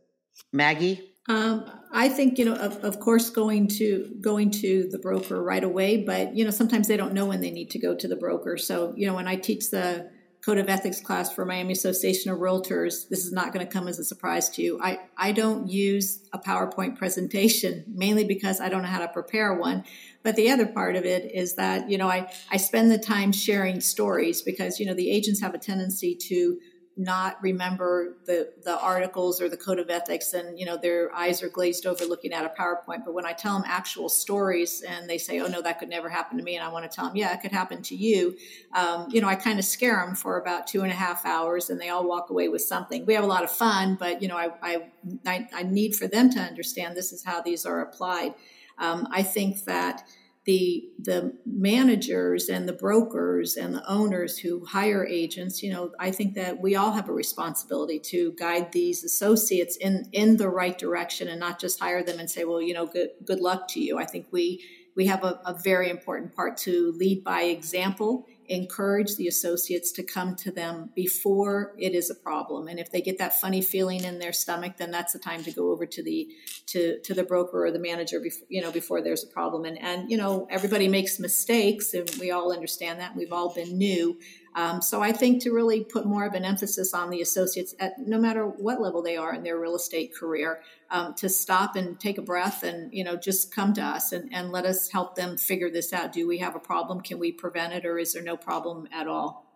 [0.53, 1.15] Maggie.
[1.29, 5.63] Um, I think you know, of, of course, going to going to the broker right
[5.63, 8.17] away, but you know, sometimes they don't know when they need to go to the
[8.17, 8.57] broker.
[8.57, 10.11] So you know, when I teach the
[10.41, 13.89] code of ethics class for Miami Association of Realtors, this is not going to come
[13.89, 14.81] as a surprise to you.
[14.83, 19.53] I I don't use a PowerPoint presentation mainly because I don't know how to prepare
[19.53, 19.85] one.
[20.23, 23.33] But the other part of it is that you know I I spend the time
[23.33, 26.59] sharing stories because you know the agents have a tendency to
[26.99, 31.45] not remember the the articles or the code of ethics and you know their eyes
[31.45, 33.05] are glazed over looking at a powerpoint.
[33.05, 36.09] But when i tell them actual stories and they say oh no that could never
[36.09, 38.37] happen to me and i want to tell them yeah it could happen to you
[38.75, 41.71] um, you know i kind of scare them for about two and a half hours
[41.71, 43.07] and they all walk away with something.
[43.07, 44.91] We have a lot of fun but you know i i,
[45.25, 48.35] I, I need for them to understand this is how these are applied.
[48.79, 50.03] Um, i think that
[50.49, 56.11] the the managers and the brokers and the owners who hire agents you know i
[56.11, 60.79] think that we all have a responsibility to guide these associates in in the right
[60.79, 63.81] direction and not just hire them and say well you know good good luck to
[63.81, 63.99] you.
[63.99, 64.65] I think we
[64.97, 70.03] we have a, a very important part to lead by example encourage the associates to
[70.03, 72.69] come to them before it is a problem.
[72.69, 75.53] And if they get that funny feeling in their stomach then that's the time to
[75.53, 76.29] go over to the
[76.67, 79.65] to to the broker or the manager before you know before there's a problem.
[79.65, 83.15] And and you know everybody makes mistakes and we all understand that.
[83.15, 84.19] We've all been new
[84.59, 87.97] um, so I think to really put more of an emphasis on the associates at
[87.97, 92.01] no matter what level they are in their real estate career, um, to stop and
[92.01, 95.15] take a breath and you know just come to us and, and let us help
[95.15, 96.13] them figure this out.
[96.13, 97.03] Do we have a problem?
[97.03, 99.47] Can we prevent it, or is there no problem at all?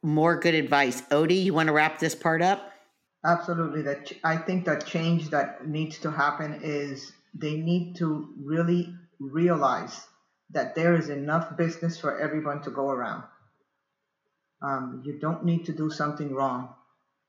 [0.00, 1.42] More good advice, Odie.
[1.42, 2.70] You want to wrap this part up?
[3.24, 3.82] Absolutely.
[3.82, 10.06] That I think that change that needs to happen is they need to really realize
[10.50, 13.24] that there is enough business for everyone to go around
[14.62, 16.74] um, you don't need to do something wrong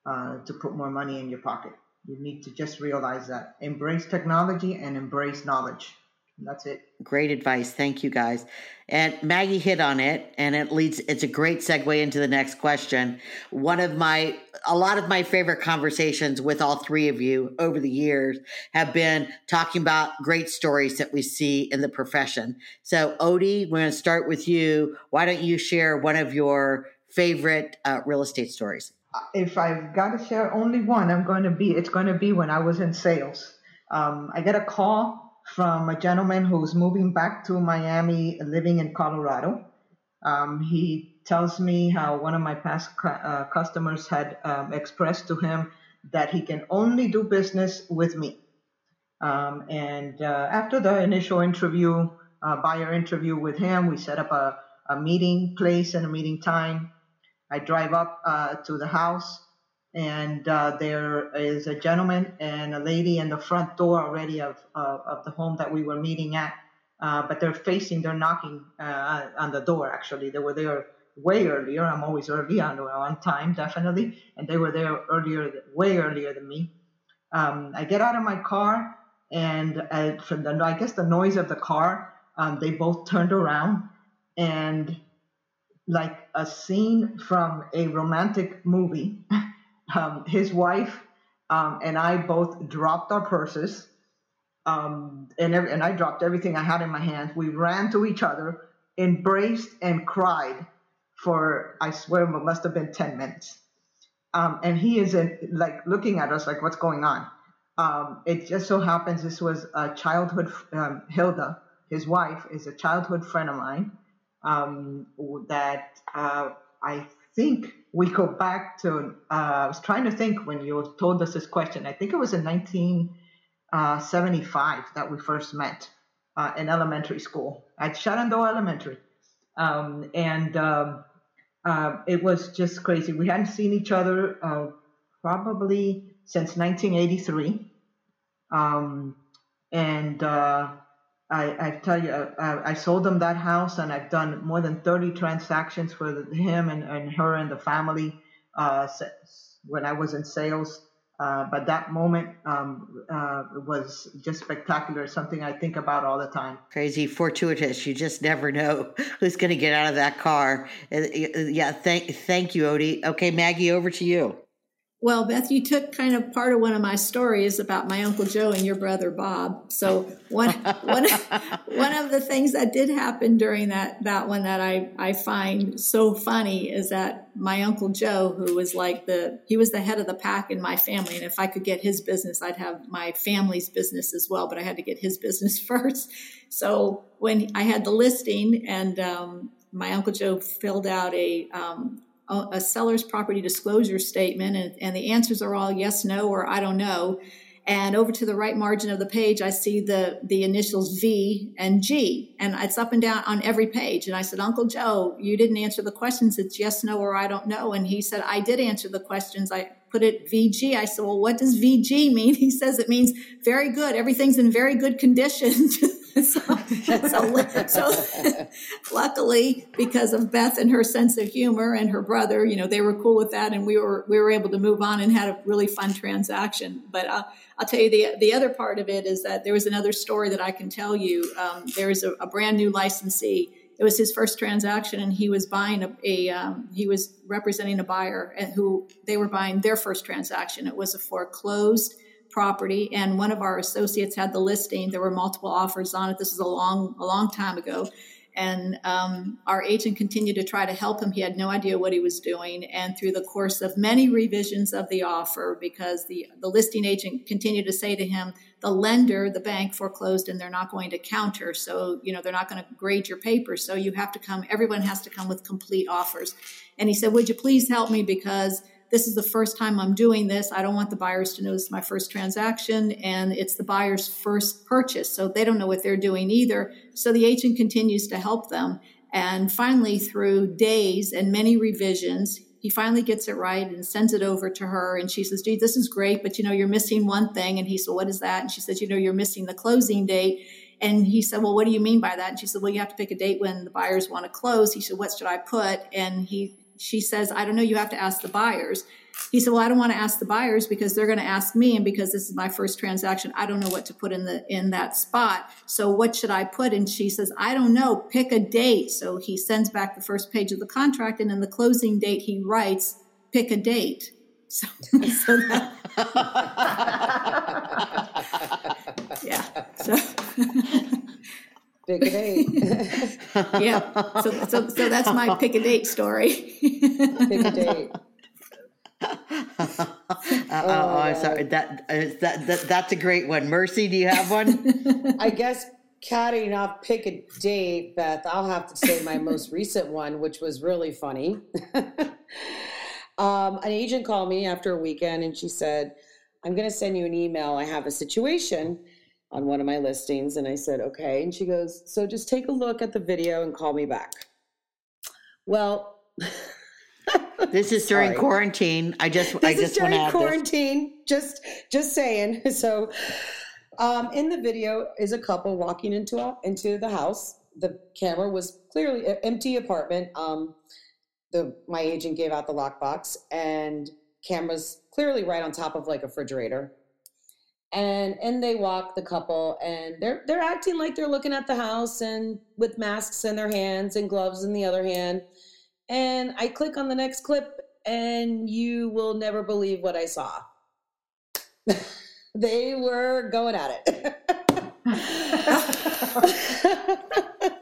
[0.05, 1.73] uh, to put more money in your pocket.
[2.05, 3.55] You need to just realize that.
[3.61, 5.95] Embrace technology and embrace knowledge.
[6.39, 6.81] That's it.
[7.03, 7.71] Great advice.
[7.71, 8.45] Thank you guys.
[8.89, 12.55] And Maggie hit on it and it leads it's a great segue into the next
[12.55, 13.19] question.
[13.51, 17.79] One of my a lot of my favorite conversations with all three of you over
[17.79, 18.39] the years
[18.73, 22.57] have been talking about great stories that we see in the profession.
[22.81, 24.97] So Odie, we're going to start with you.
[25.11, 28.93] Why don't you share one of your favorite uh, real estate stories?
[29.33, 32.31] If I've got to share only one, I'm going to be it's going to be
[32.31, 33.53] when I was in sales.
[33.91, 35.23] Um, I get a call
[35.55, 39.65] from a gentleman who's moving back to Miami, living in Colorado.
[40.25, 45.35] Um, he tells me how one of my past uh, customers had um, expressed to
[45.35, 45.71] him
[46.11, 48.39] that he can only do business with me.
[49.21, 52.09] Um, and uh, after the initial interview,
[52.41, 54.57] uh, buyer interview with him, we set up a,
[54.89, 56.91] a meeting place and a meeting time.
[57.53, 59.39] I drive up uh, to the house,
[59.93, 64.55] and uh, there is a gentleman and a lady in the front door already of
[64.73, 66.53] of the home that we were meeting at.
[66.99, 69.91] Uh, but they're facing, they're knocking uh, on the door.
[69.91, 71.83] Actually, they were there way earlier.
[71.85, 76.47] I'm always early on on time, definitely, and they were there earlier, way earlier than
[76.47, 76.71] me.
[77.31, 78.95] Um, I get out of my car,
[79.31, 83.31] and uh, from the I guess the noise of the car, um, they both turned
[83.31, 83.89] around
[84.37, 84.97] and
[85.87, 89.19] like a scene from a romantic movie.
[89.93, 91.01] Um, his wife
[91.49, 93.87] um, and I both dropped our purses,
[94.65, 97.31] um, and every, and I dropped everything I had in my hands.
[97.35, 98.59] We ran to each other,
[98.97, 100.65] embraced, and cried
[101.15, 103.59] for I swear it must have been ten minutes.
[104.33, 107.27] Um, and he is in, like looking at us like, what's going on?
[107.77, 110.51] Um, it just so happens this was a childhood.
[110.73, 111.57] Um, Hilda,
[111.89, 113.91] his wife, is a childhood friend of mine
[114.43, 115.07] um,
[115.47, 116.49] that uh,
[116.83, 119.15] I think we go back to.
[119.29, 121.85] Uh, I was trying to think when you told us this question.
[121.85, 125.89] I think it was in 1975 uh, that we first met
[126.35, 128.97] uh, in elementary school at Shenandoah Elementary,
[129.57, 131.05] um, and um,
[131.65, 133.13] uh, it was just crazy.
[133.13, 134.67] We hadn't seen each other uh,
[135.21, 137.71] probably since 1983,
[138.51, 139.15] um,
[139.71, 140.21] and
[141.33, 144.81] I, I tell you, I, I, sold them that house, and I've done more than
[144.81, 148.13] 30 transactions for him and, and her and the family
[148.55, 148.87] uh,
[149.65, 150.85] when I was in sales.
[151.19, 155.07] Uh, but that moment um, uh, was just spectacular.
[155.07, 156.59] Something I think about all the time.
[156.71, 157.85] Crazy, fortuitous.
[157.87, 160.69] You just never know who's going to get out of that car.
[160.91, 163.03] Uh, yeah, thank thank you, Odie.
[163.03, 164.42] Okay, Maggie, over to you.
[165.03, 168.23] Well, Beth, you took kind of part of one of my stories about my Uncle
[168.23, 169.69] Joe and your brother Bob.
[169.69, 170.51] So one,
[170.83, 171.05] one,
[171.65, 175.77] one of the things that did happen during that, that one that I, I find
[175.77, 179.99] so funny is that my Uncle Joe, who was like the, he was the head
[179.99, 181.17] of the pack in my family.
[181.17, 184.57] And if I could get his business, I'd have my family's business as well, but
[184.57, 186.13] I had to get his business first.
[186.47, 192.03] So when I had the listing and, um, my Uncle Joe filled out a, um,
[192.51, 196.59] a seller's property disclosure statement, and, and the answers are all yes, no, or I
[196.59, 197.19] don't know.
[197.65, 201.53] And over to the right margin of the page, I see the the initials V
[201.57, 204.07] and G, and it's up and down on every page.
[204.07, 206.37] And I said, Uncle Joe, you didn't answer the questions.
[206.37, 207.71] It's yes, no, or I don't know.
[207.71, 209.49] And he said, I did answer the questions.
[209.49, 210.75] I put it VG.
[210.75, 212.35] I said, Well, what does VG mean?
[212.43, 213.13] He says it means
[213.45, 213.95] very good.
[213.95, 215.53] Everything's in very good condition.
[216.23, 216.39] so,
[217.07, 218.47] so, so
[218.93, 222.81] luckily, because of Beth and her sense of humor and her brother, you know, they
[222.81, 225.29] were cool with that, and we were we were able to move on and had
[225.29, 226.83] a really fun transaction.
[226.91, 227.23] But uh,
[227.57, 230.29] I'll tell you the the other part of it is that there was another story
[230.29, 231.33] that I can tell you.
[231.35, 235.29] Um, there was a, a brand new licensee it was his first transaction and he
[235.29, 239.61] was buying a, a um, he was representing a buyer and who they were buying
[239.61, 241.95] their first transaction it was a foreclosed
[242.33, 244.89] property and one of our associates had the listing.
[244.89, 246.17] There were multiple offers on it.
[246.17, 247.87] This is a long a long time ago.
[248.35, 251.11] And um, our agent continued to try to help him.
[251.11, 252.65] He had no idea what he was doing.
[252.65, 257.27] And through the course of many revisions of the offer because the the listing agent
[257.27, 260.97] continued to say to him the lender the bank foreclosed and they're not going to
[260.97, 261.53] counter.
[261.53, 264.43] So you know they're not going to grade your papers so you have to come
[264.49, 266.33] everyone has to come with complete offers.
[266.79, 268.01] And he said would you please help me?
[268.01, 268.63] Because
[268.93, 270.51] this is the first time I'm doing this.
[270.51, 273.63] I don't want the buyers to know this is my first transaction and it's the
[273.63, 275.11] buyer's first purchase.
[275.11, 276.71] So they don't know what they're doing either.
[276.93, 278.79] So the agent continues to help them.
[279.11, 284.21] And finally, through days and many revisions, he finally gets it right and sends it
[284.21, 284.95] over to her.
[284.95, 287.57] And she says, gee, this is great, but you know, you're missing one thing.
[287.57, 288.41] And he said, what is that?
[288.41, 290.47] And she says, you know, you're missing the closing date.
[290.79, 292.29] And he said, well, what do you mean by that?
[292.29, 294.29] And she said, well, you have to pick a date when the buyers want to
[294.29, 294.71] close.
[294.71, 295.79] He said, what should I put?
[295.91, 298.85] And he she says, I don't know, you have to ask the buyers.
[299.31, 301.55] He said, Well, I don't want to ask the buyers because they're going to ask
[301.55, 304.25] me, and because this is my first transaction, I don't know what to put in
[304.25, 305.49] the in that spot.
[305.65, 306.73] So what should I put?
[306.73, 308.91] And she says, I don't know, pick a date.
[308.91, 312.23] So he sends back the first page of the contract, and in the closing date,
[312.23, 312.97] he writes,
[313.31, 314.11] pick a date.
[314.53, 314.67] So,
[315.25, 315.73] so that,
[319.23, 319.41] yeah.
[319.81, 319.97] So
[321.85, 322.47] Pick a date.
[323.59, 324.21] yeah.
[324.21, 326.55] So, so, so that's my pick a date story.
[326.61, 327.91] pick a date.
[329.59, 329.91] oh,
[330.49, 331.43] oh sorry.
[331.43, 333.49] That, uh, that that that's a great one.
[333.49, 335.17] Mercy, do you have one?
[335.19, 335.65] I guess
[335.99, 338.25] catting off pick a date, Beth.
[338.25, 341.41] I'll have to say my most recent one, which was really funny.
[343.17, 345.95] um, an agent called me after a weekend, and she said,
[346.45, 347.55] "I'm going to send you an email.
[347.55, 348.79] I have a situation."
[349.33, 351.23] On one of my listings and I said, okay.
[351.23, 354.11] And she goes, so just take a look at the video and call me back.
[355.47, 355.99] Well,
[357.51, 358.19] this is during Sorry.
[358.19, 358.95] quarantine.
[358.99, 360.99] I just, this I just is during quarantine.
[361.07, 362.43] Just, just saying.
[362.51, 362.91] So,
[363.79, 367.39] um, in the video is a couple walking into a, into the house.
[367.57, 370.15] The camera was clearly an empty apartment.
[370.15, 370.53] Um,
[371.31, 373.89] the my agent gave out the lockbox and
[374.25, 376.73] cameras clearly right on top of like a refrigerator
[377.73, 381.55] and and they walk the couple and they're they're acting like they're looking at the
[381.55, 385.23] house and with masks in their hands and gloves in the other hand.
[385.89, 390.39] And i click on the next clip and you will never believe what i saw.
[392.35, 394.15] They were going at it.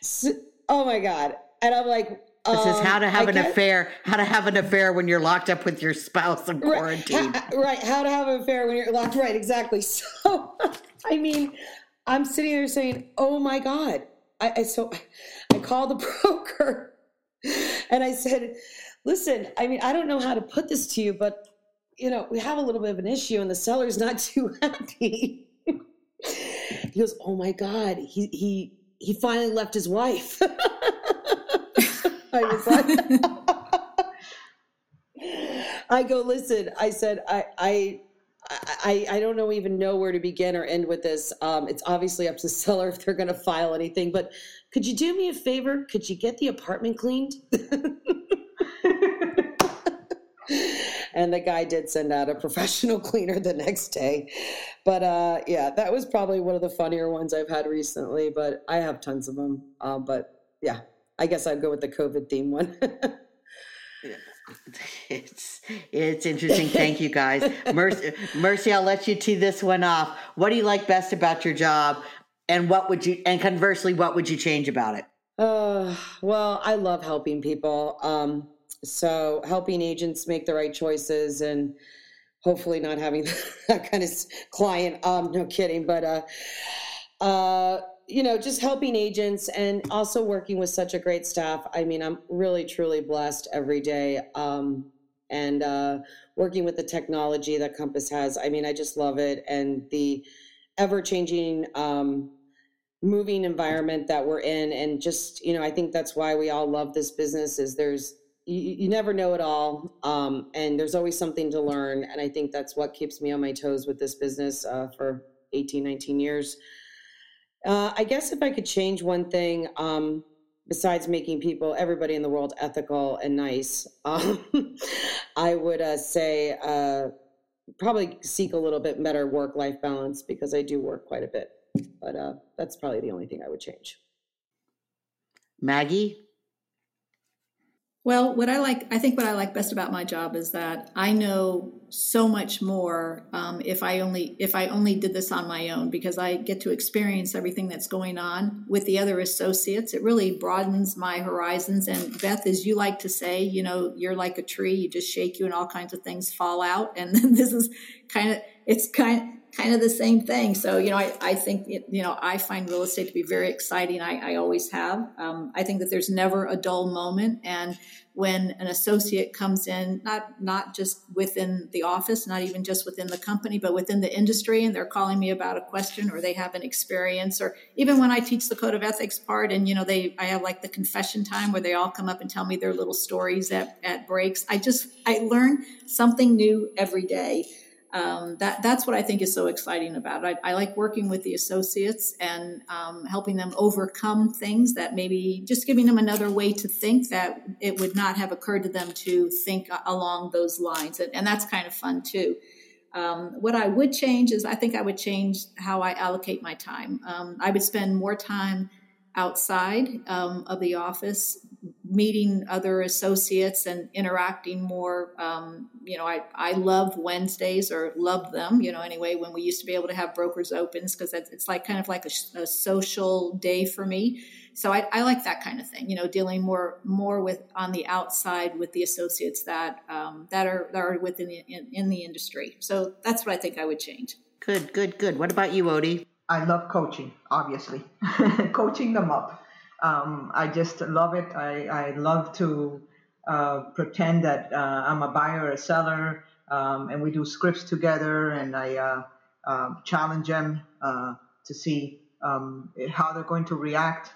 [0.00, 0.30] So,
[0.68, 1.34] oh my god.
[1.60, 2.22] And i'm like
[2.52, 3.92] this is how to um, have I an guess, affair.
[4.04, 7.32] How to have an affair when you're locked up with your spouse in quarantine.
[7.32, 7.78] Right, right.
[7.78, 9.14] How to have an affair when you're locked.
[9.14, 9.36] Right.
[9.36, 9.82] Exactly.
[10.24, 10.56] So,
[11.06, 11.52] I mean,
[12.06, 14.02] I'm sitting there saying, "Oh my god!"
[14.40, 14.90] I, I so
[15.52, 16.94] I called the broker,
[17.90, 18.54] and I said,
[19.04, 21.48] "Listen, I mean, I don't know how to put this to you, but
[21.98, 24.54] you know, we have a little bit of an issue, and the seller's not too
[24.62, 27.98] happy." he goes, "Oh my god!
[27.98, 30.40] He he he finally left his wife."
[32.32, 32.86] I was like,
[35.90, 38.00] I go, listen, I said, I, I,
[38.50, 41.32] I, I don't know even know where to begin or end with this.
[41.42, 44.32] Um, it's obviously up to the seller if they're going to file anything, but
[44.72, 45.86] could you do me a favor?
[45.90, 47.34] Could you get the apartment cleaned?
[51.14, 54.30] and the guy did send out a professional cleaner the next day.
[54.84, 58.30] But uh, yeah, that was probably one of the funnier ones I've had recently.
[58.30, 59.62] But I have tons of them.
[59.80, 60.80] Uh, but yeah,
[61.18, 62.76] I guess I'd go with the COVID theme one.
[65.10, 65.60] It's
[65.92, 66.68] it's interesting.
[66.68, 67.50] Thank you guys.
[67.74, 70.16] Mercy, Mercy, I'll let you tee this one off.
[70.36, 72.02] What do you like best about your job,
[72.48, 75.04] and what would you and conversely, what would you change about it?
[75.38, 77.98] Uh, well, I love helping people.
[78.02, 78.48] Um,
[78.84, 81.74] so helping agents make the right choices and
[82.40, 83.24] hopefully not having
[83.68, 84.10] that kind of
[84.50, 85.04] client.
[85.04, 86.22] Um, no kidding, but uh,
[87.20, 91.66] uh, you know, just helping agents and also working with such a great staff.
[91.74, 94.22] I mean, I'm really truly blessed every day.
[94.34, 94.86] Um,
[95.30, 95.98] and uh,
[96.34, 99.44] working with the technology that Compass has, I mean, I just love it.
[99.46, 100.24] And the
[100.78, 102.30] ever changing, um,
[103.02, 106.68] moving environment that we're in, and just you know, I think that's why we all
[106.68, 107.58] love this business.
[107.58, 108.14] Is there's
[108.46, 112.04] you, you never know it all, um, and there's always something to learn.
[112.04, 115.24] And I think that's what keeps me on my toes with this business uh, for
[115.52, 116.56] 18, 19 years.
[117.64, 120.24] Uh, I guess if I could change one thing, um,
[120.68, 124.76] besides making people, everybody in the world, ethical and nice, um,
[125.36, 127.08] I would uh, say uh,
[127.78, 131.28] probably seek a little bit better work life balance because I do work quite a
[131.28, 131.50] bit.
[132.00, 134.00] But uh, that's probably the only thing I would change.
[135.60, 136.27] Maggie?
[138.08, 140.90] Well, what I like, I think what I like best about my job is that
[140.96, 145.46] I know so much more um, if I only if I only did this on
[145.46, 149.92] my own because I get to experience everything that's going on with the other associates.
[149.92, 151.86] It really broadens my horizons.
[151.86, 155.12] And Beth, as you like to say, you know, you're like a tree; you just
[155.12, 156.96] shake you, and all kinds of things fall out.
[156.96, 157.68] And this is
[158.08, 160.54] kind of it's kind kind of the same thing.
[160.54, 163.50] So, you know, I, I think, you know, I find real estate to be very
[163.50, 164.00] exciting.
[164.00, 165.10] I, I always have.
[165.18, 167.40] Um, I think that there's never a dull moment.
[167.42, 167.76] And
[168.14, 173.08] when an associate comes in, not, not just within the office, not even just within
[173.08, 176.34] the company, but within the industry, and they're calling me about a question or they
[176.34, 179.74] have an experience, or even when I teach the code of ethics part and, you
[179.74, 182.44] know, they, I have like the confession time where they all come up and tell
[182.44, 184.46] me their little stories at, at breaks.
[184.48, 187.46] I just, I learn something new every day
[187.92, 190.38] um, that that's what I think is so exciting about it.
[190.44, 195.42] I, I like working with the associates and um, helping them overcome things that maybe
[195.46, 198.92] just giving them another way to think that it would not have occurred to them
[198.92, 202.36] to think along those lines, and, and that's kind of fun too.
[202.94, 206.54] Um, what I would change is I think I would change how I allocate my
[206.54, 207.00] time.
[207.06, 208.70] Um, I would spend more time
[209.14, 211.38] outside um, of the office,
[211.90, 215.14] meeting other associates and interacting more.
[215.18, 219.42] Um, you know, I, I love Wednesdays or love them, you know, anyway, when we
[219.42, 222.38] used to be able to have brokers opens because it's like kind of like a,
[222.38, 224.22] a, social day for me.
[224.54, 227.72] So I, I, like that kind of thing, you know, dealing more more with on
[227.72, 231.88] the outside with the associates that um, that are that are within the, in, in
[231.88, 232.56] the industry.
[232.58, 234.16] So that's what I think I would change.
[234.40, 235.18] Good, good, good.
[235.18, 236.06] What about you, Odie?
[236.28, 237.82] I love coaching, obviously,
[238.52, 239.42] coaching them up.
[239.82, 241.34] Um, I just love it.
[241.34, 242.82] I, I love to
[243.26, 247.64] uh, pretend that uh, I'm a buyer or a seller, um, and we do scripts
[247.64, 249.02] together, and I uh,
[249.46, 251.14] um, challenge them uh,
[251.46, 254.10] to see um, how they're going to react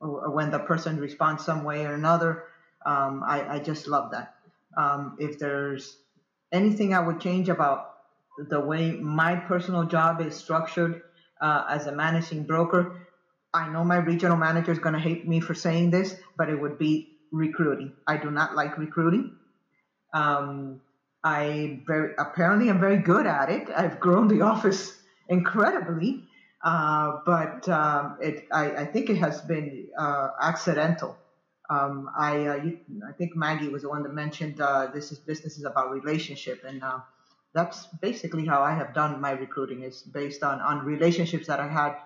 [0.00, 2.44] when the person responds some way or another.
[2.86, 4.36] Um, I, I, just love that.
[4.74, 5.98] Um, if there's
[6.50, 7.92] anything I would change about
[8.38, 11.02] the way my personal job is structured,
[11.40, 13.06] uh, as a managing broker.
[13.52, 16.60] I know my regional manager is going to hate me for saying this, but it
[16.60, 17.92] would be recruiting.
[18.06, 19.36] I do not like recruiting.
[20.12, 20.80] Um,
[21.22, 23.68] I very apparently I'm very good at it.
[23.74, 24.96] I've grown the office
[25.28, 26.24] incredibly,
[26.64, 31.16] uh, but um, it I, I, think it has been uh, accidental.
[31.68, 32.78] Um, I uh, you,
[33.08, 36.64] I think Maggie was the one that mentioned uh, this is business is about relationship,
[36.66, 37.00] and uh,
[37.52, 41.68] that's basically how I have done my recruiting is based on on relationships that I
[41.68, 41.96] had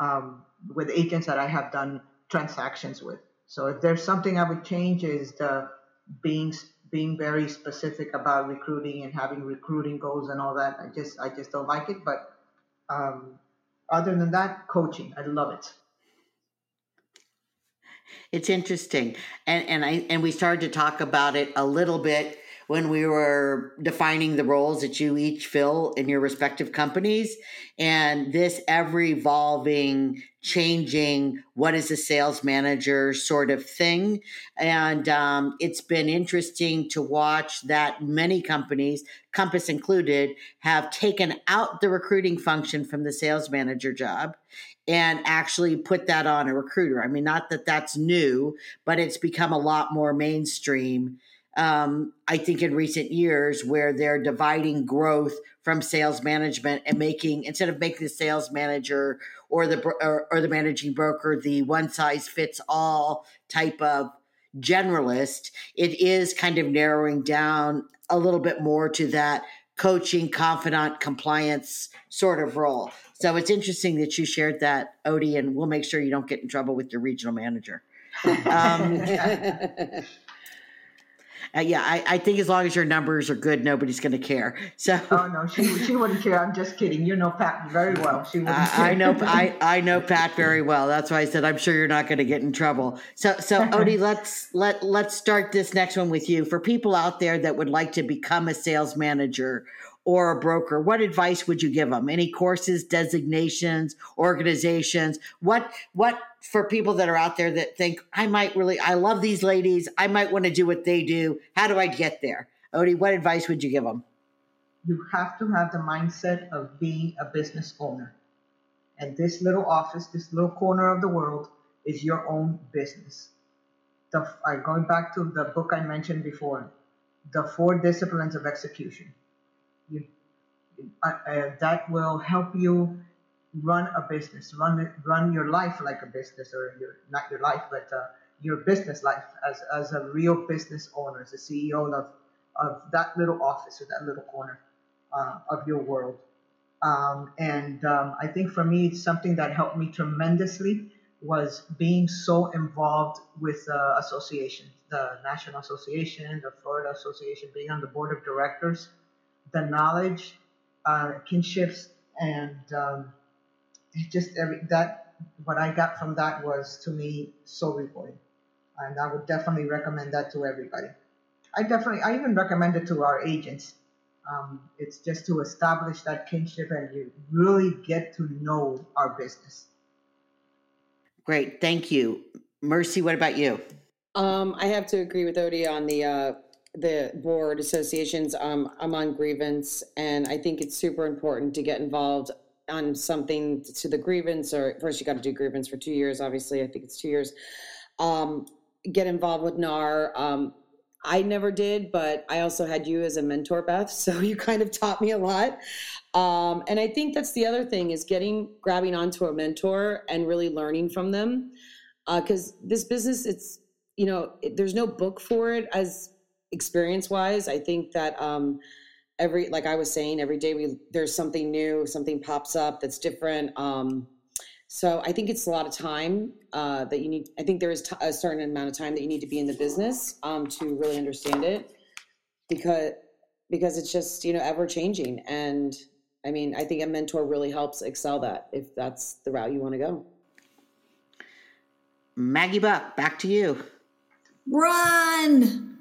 [0.00, 0.42] um,
[0.74, 3.20] with agents that I have done transactions with.
[3.46, 5.70] So if there's something I would change is the
[6.22, 6.52] being
[6.90, 10.78] being very specific about recruiting and having recruiting goals and all that.
[10.80, 11.98] I just I just don't like it.
[12.04, 12.32] But
[12.88, 13.38] um,
[13.90, 15.72] other than that, coaching, I love it.
[18.32, 22.38] It's interesting, and and I and we started to talk about it a little bit
[22.68, 27.34] when we were defining the roles that you each fill in your respective companies
[27.78, 34.20] and this ever evolving changing what is a sales manager sort of thing.
[34.58, 39.02] And um, it's been interesting to watch that many companies
[39.32, 44.36] compass included have taken out the recruiting function from the sales manager job
[44.86, 47.02] and actually put that on a recruiter.
[47.02, 51.18] I mean not that that's new but it's become a lot more mainstream
[51.58, 57.44] um, I think in recent years where they're dividing growth from sales management and making
[57.44, 59.18] instead of making the sales manager
[59.50, 64.10] or the or, or the managing broker the one size fits all type of
[64.58, 69.42] generalist, it is kind of narrowing down a little bit more to that
[69.76, 72.90] coaching, confidant, compliance sort of role.
[73.14, 76.40] So it's interesting that you shared that, Odie, and we'll make sure you don't get
[76.40, 77.82] in trouble with your regional manager.
[78.24, 79.00] Um,
[81.56, 84.18] uh, yeah, I, I, think as long as your numbers are good, nobody's going to
[84.18, 84.56] care.
[84.76, 86.44] So, oh no, she she wouldn't care.
[86.44, 87.06] I'm just kidding.
[87.06, 88.24] You know Pat very well.
[88.24, 88.56] She wouldn't.
[88.56, 90.88] Uh, I know I I know Pat very well.
[90.88, 93.00] That's why I said I'm sure you're not going to get in trouble.
[93.14, 96.44] So so Odie, let's let let's start this next one with you.
[96.44, 99.64] For people out there that would like to become a sales manager
[100.08, 102.08] or a broker, what advice would you give them?
[102.08, 105.18] Any courses, designations, organizations?
[105.40, 109.20] What what for people that are out there that think I might really I love
[109.20, 111.40] these ladies, I might want to do what they do.
[111.54, 112.48] How do I get there?
[112.72, 114.02] Ody, what advice would you give them?
[114.86, 118.14] You have to have the mindset of being a business owner.
[118.98, 121.48] And this little office, this little corner of the world
[121.84, 123.28] is your own business.
[124.12, 124.26] The,
[124.64, 126.72] going back to the book I mentioned before,
[127.30, 129.12] the four disciplines of execution
[131.02, 133.00] uh, that will help you
[133.62, 137.62] run a business, run run your life like a business, or your not your life,
[137.70, 138.06] but uh,
[138.40, 142.06] your business life as, as a real business owner, as a CEO of
[142.56, 144.58] of that little office or that little corner
[145.12, 146.16] uh, of your world.
[146.82, 150.86] Um, and um, I think for me, something that helped me tremendously
[151.20, 157.80] was being so involved with uh, associations, the National Association, the Florida Association, being on
[157.80, 158.88] the board of directors
[159.52, 160.38] the knowledge,
[160.88, 163.12] uh, kinships, and um,
[164.10, 165.14] just every that
[165.44, 168.18] what I got from that was to me so rewarding,
[168.78, 170.88] and I would definitely recommend that to everybody.
[171.56, 173.74] I definitely, I even recommend it to our agents.
[174.30, 179.66] Um, it's just to establish that kinship and you really get to know our business.
[181.24, 182.24] Great, thank you,
[182.60, 183.02] Mercy.
[183.02, 183.60] What about you?
[184.14, 186.32] Um, I have to agree with Ody on the uh,
[186.74, 188.34] the board associations.
[188.34, 192.30] Um, I'm on grievance, and I think it's super important to get involved
[192.68, 194.52] on something to the grievance.
[194.52, 196.20] Or first, you got to do grievance for two years.
[196.20, 197.32] Obviously, I think it's two years.
[197.98, 198.46] Um,
[198.92, 200.12] get involved with NAR.
[200.14, 200.54] Um,
[201.04, 203.90] I never did, but I also had you as a mentor, Beth.
[204.08, 205.58] So you kind of taught me a lot.
[206.14, 210.26] Um, and I think that's the other thing is getting grabbing onto a mentor and
[210.26, 211.52] really learning from them.
[212.06, 213.60] Because uh, this business, it's
[213.96, 216.10] you know, there's no book for it as
[216.52, 218.58] experience wise i think that um
[219.18, 222.98] every like i was saying every day we there's something new something pops up that's
[222.98, 224.06] different um
[224.66, 227.70] so i think it's a lot of time uh, that you need i think there
[227.70, 230.18] is t- a certain amount of time that you need to be in the business
[230.22, 231.76] um, to really understand it
[232.48, 232.92] because
[233.50, 235.74] because it's just you know ever changing and
[236.24, 239.60] i mean i think a mentor really helps excel that if that's the route you
[239.60, 240.06] want to go.
[242.18, 243.64] Maggie buck back to you.
[244.50, 245.77] Run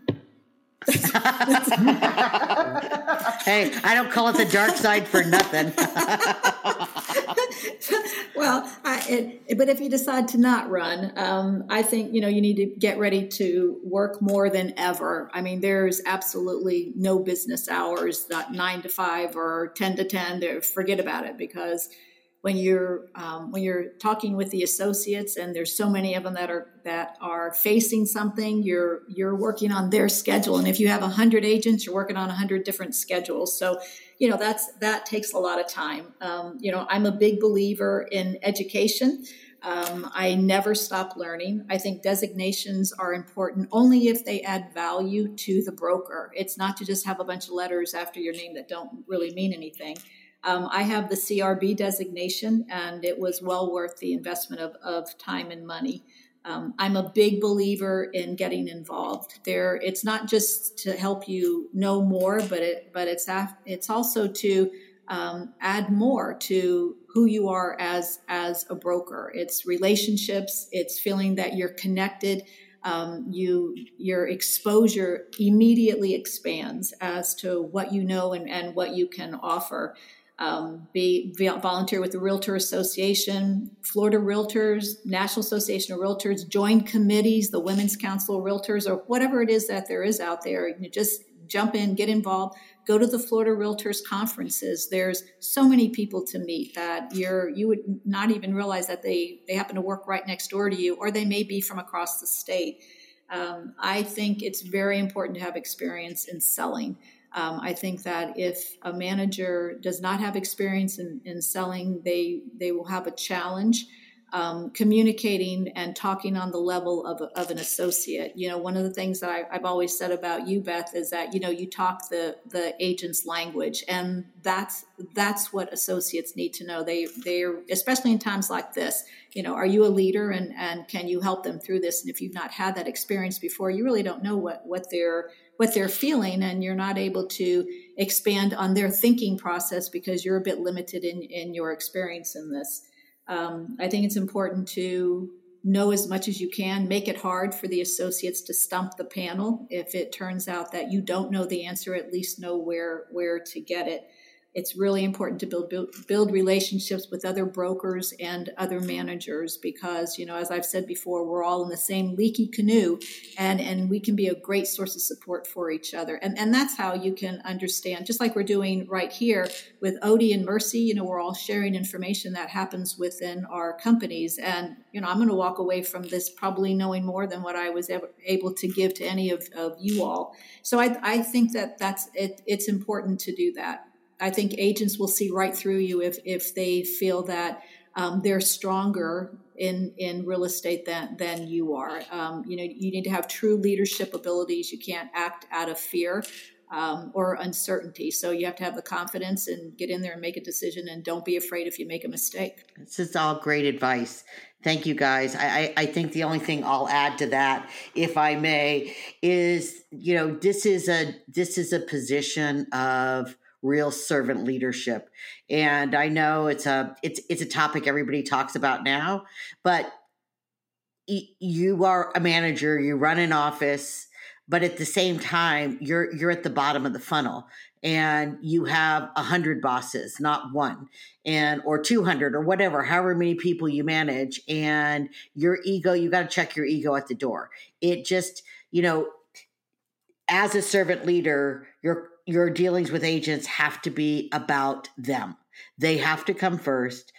[3.43, 5.73] hey, I don't call it the dark side for nothing.
[8.35, 12.27] well, I, it, but if you decide to not run, um, I think you know
[12.27, 15.29] you need to get ready to work more than ever.
[15.33, 20.39] I mean, there's absolutely no business hours, not nine to five or ten to ten.
[20.39, 21.89] There, forget about it because
[22.41, 26.35] when you're um, when you're talking with the associates and there's so many of them
[26.35, 30.87] that are that are facing something you're you're working on their schedule and if you
[30.87, 33.79] have 100 agents you're working on 100 different schedules so
[34.19, 37.39] you know that's that takes a lot of time um, you know i'm a big
[37.39, 39.23] believer in education
[39.63, 41.65] um, I never stop learning.
[41.69, 46.31] I think designations are important only if they add value to the broker.
[46.35, 49.33] It's not to just have a bunch of letters after your name that don't really
[49.33, 49.97] mean anything.
[50.43, 55.17] Um, I have the CRB designation, and it was well worth the investment of, of
[55.17, 56.03] time and money.
[56.45, 59.39] Um, I'm a big believer in getting involved.
[59.43, 63.27] There, it's not just to help you know more, but it, but it's
[63.65, 64.71] it's also to
[65.09, 69.31] um, add more to who you are as as a broker.
[69.35, 70.69] It's relationships.
[70.71, 72.43] It's feeling that you're connected.
[72.83, 79.07] Um, you your exposure immediately expands as to what you know and, and what you
[79.07, 79.95] can offer
[80.39, 87.49] um, be, volunteer with the Realtor Association, Florida Realtors, National Association of Realtors, join committees,
[87.49, 90.69] the Women's Council of Realtors, or whatever it is that there is out there.
[90.69, 94.89] You just jump in, get involved, go to the Florida Realtors conferences.
[94.89, 99.39] There's so many people to meet that you're you would not even realize that they
[99.47, 102.19] they happen to work right next door to you, or they may be from across
[102.19, 102.79] the state.
[103.29, 106.97] Um, I think it's very important to have experience in selling.
[107.33, 112.41] Um, I think that if a manager does not have experience in, in selling, they
[112.57, 113.85] they will have a challenge
[114.33, 118.33] um, communicating and talking on the level of, of an associate.
[118.35, 121.11] You know, one of the things that I, have always said about you, Beth, is
[121.11, 126.53] that you know you talk the the agent's language, and that's that's what associates need
[126.55, 126.83] to know.
[126.83, 129.03] They they're especially in times like this.
[129.31, 132.01] You know, are you a leader, and and can you help them through this?
[132.01, 135.29] And if you've not had that experience before, you really don't know what what they're
[135.57, 140.37] what they're feeling, and you're not able to expand on their thinking process because you're
[140.37, 142.83] a bit limited in in your experience in this.
[143.27, 145.29] Um, I think it's important to
[145.63, 146.87] know as much as you can.
[146.87, 149.67] Make it hard for the associates to stump the panel.
[149.69, 153.39] If it turns out that you don't know the answer, at least know where where
[153.39, 154.07] to get it
[154.57, 160.17] it's really important to build, build, build relationships with other brokers and other managers because
[160.17, 162.97] you know as i've said before we're all in the same leaky canoe
[163.37, 166.15] and and we can be a great source of support for each other.
[166.15, 169.47] And and that's how you can understand just like we're doing right here
[169.81, 174.37] with odie and mercy you know we're all sharing information that happens within our companies.
[174.37, 177.55] And you know i'm going to walk away from this probably knowing more than what
[177.55, 180.35] i was ever able to give to any of, of you all.
[180.63, 183.86] So i i think that that's it, it's important to do that
[184.19, 187.61] I think agents will see right through you if if they feel that
[187.95, 192.01] um, they're stronger in in real estate than than you are.
[192.11, 194.71] Um, you know, you need to have true leadership abilities.
[194.71, 196.23] You can't act out of fear.
[196.69, 198.11] Um, or uncertainty.
[198.11, 200.89] So you have to have the confidence and get in there and make a decision,
[200.89, 202.65] and don't be afraid if you make a mistake.
[202.77, 204.25] This is all great advice.
[204.63, 205.33] Thank you, guys.
[205.33, 210.13] I, I, think the only thing I'll add to that, if I may, is you
[210.15, 215.09] know this is a this is a position of real servant leadership.
[215.49, 219.25] And I know it's a it's it's a topic everybody talks about now,
[219.63, 219.91] but
[221.07, 224.07] you are a manager, you run an office,
[224.47, 227.47] but at the same time you're you're at the bottom of the funnel
[227.83, 230.87] and you have a hundred bosses, not one,
[231.25, 236.09] and or two hundred or whatever, however many people you manage, and your ego, you
[236.09, 237.49] got to check your ego at the door.
[237.79, 239.09] It just, you know,
[240.27, 245.37] as a servant leader, you're your dealings with agents have to be about them.
[245.77, 247.13] They have to come first.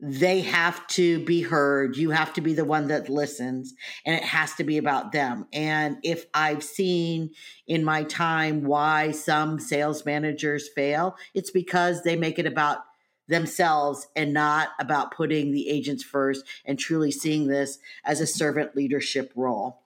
[0.00, 1.96] They have to be heard.
[1.96, 3.74] You have to be the one that listens,
[4.06, 5.46] and it has to be about them.
[5.52, 7.30] And if I've seen
[7.66, 12.78] in my time why some sales managers fail, it's because they make it about
[13.26, 18.74] themselves and not about putting the agents first and truly seeing this as a servant
[18.74, 19.82] leadership role.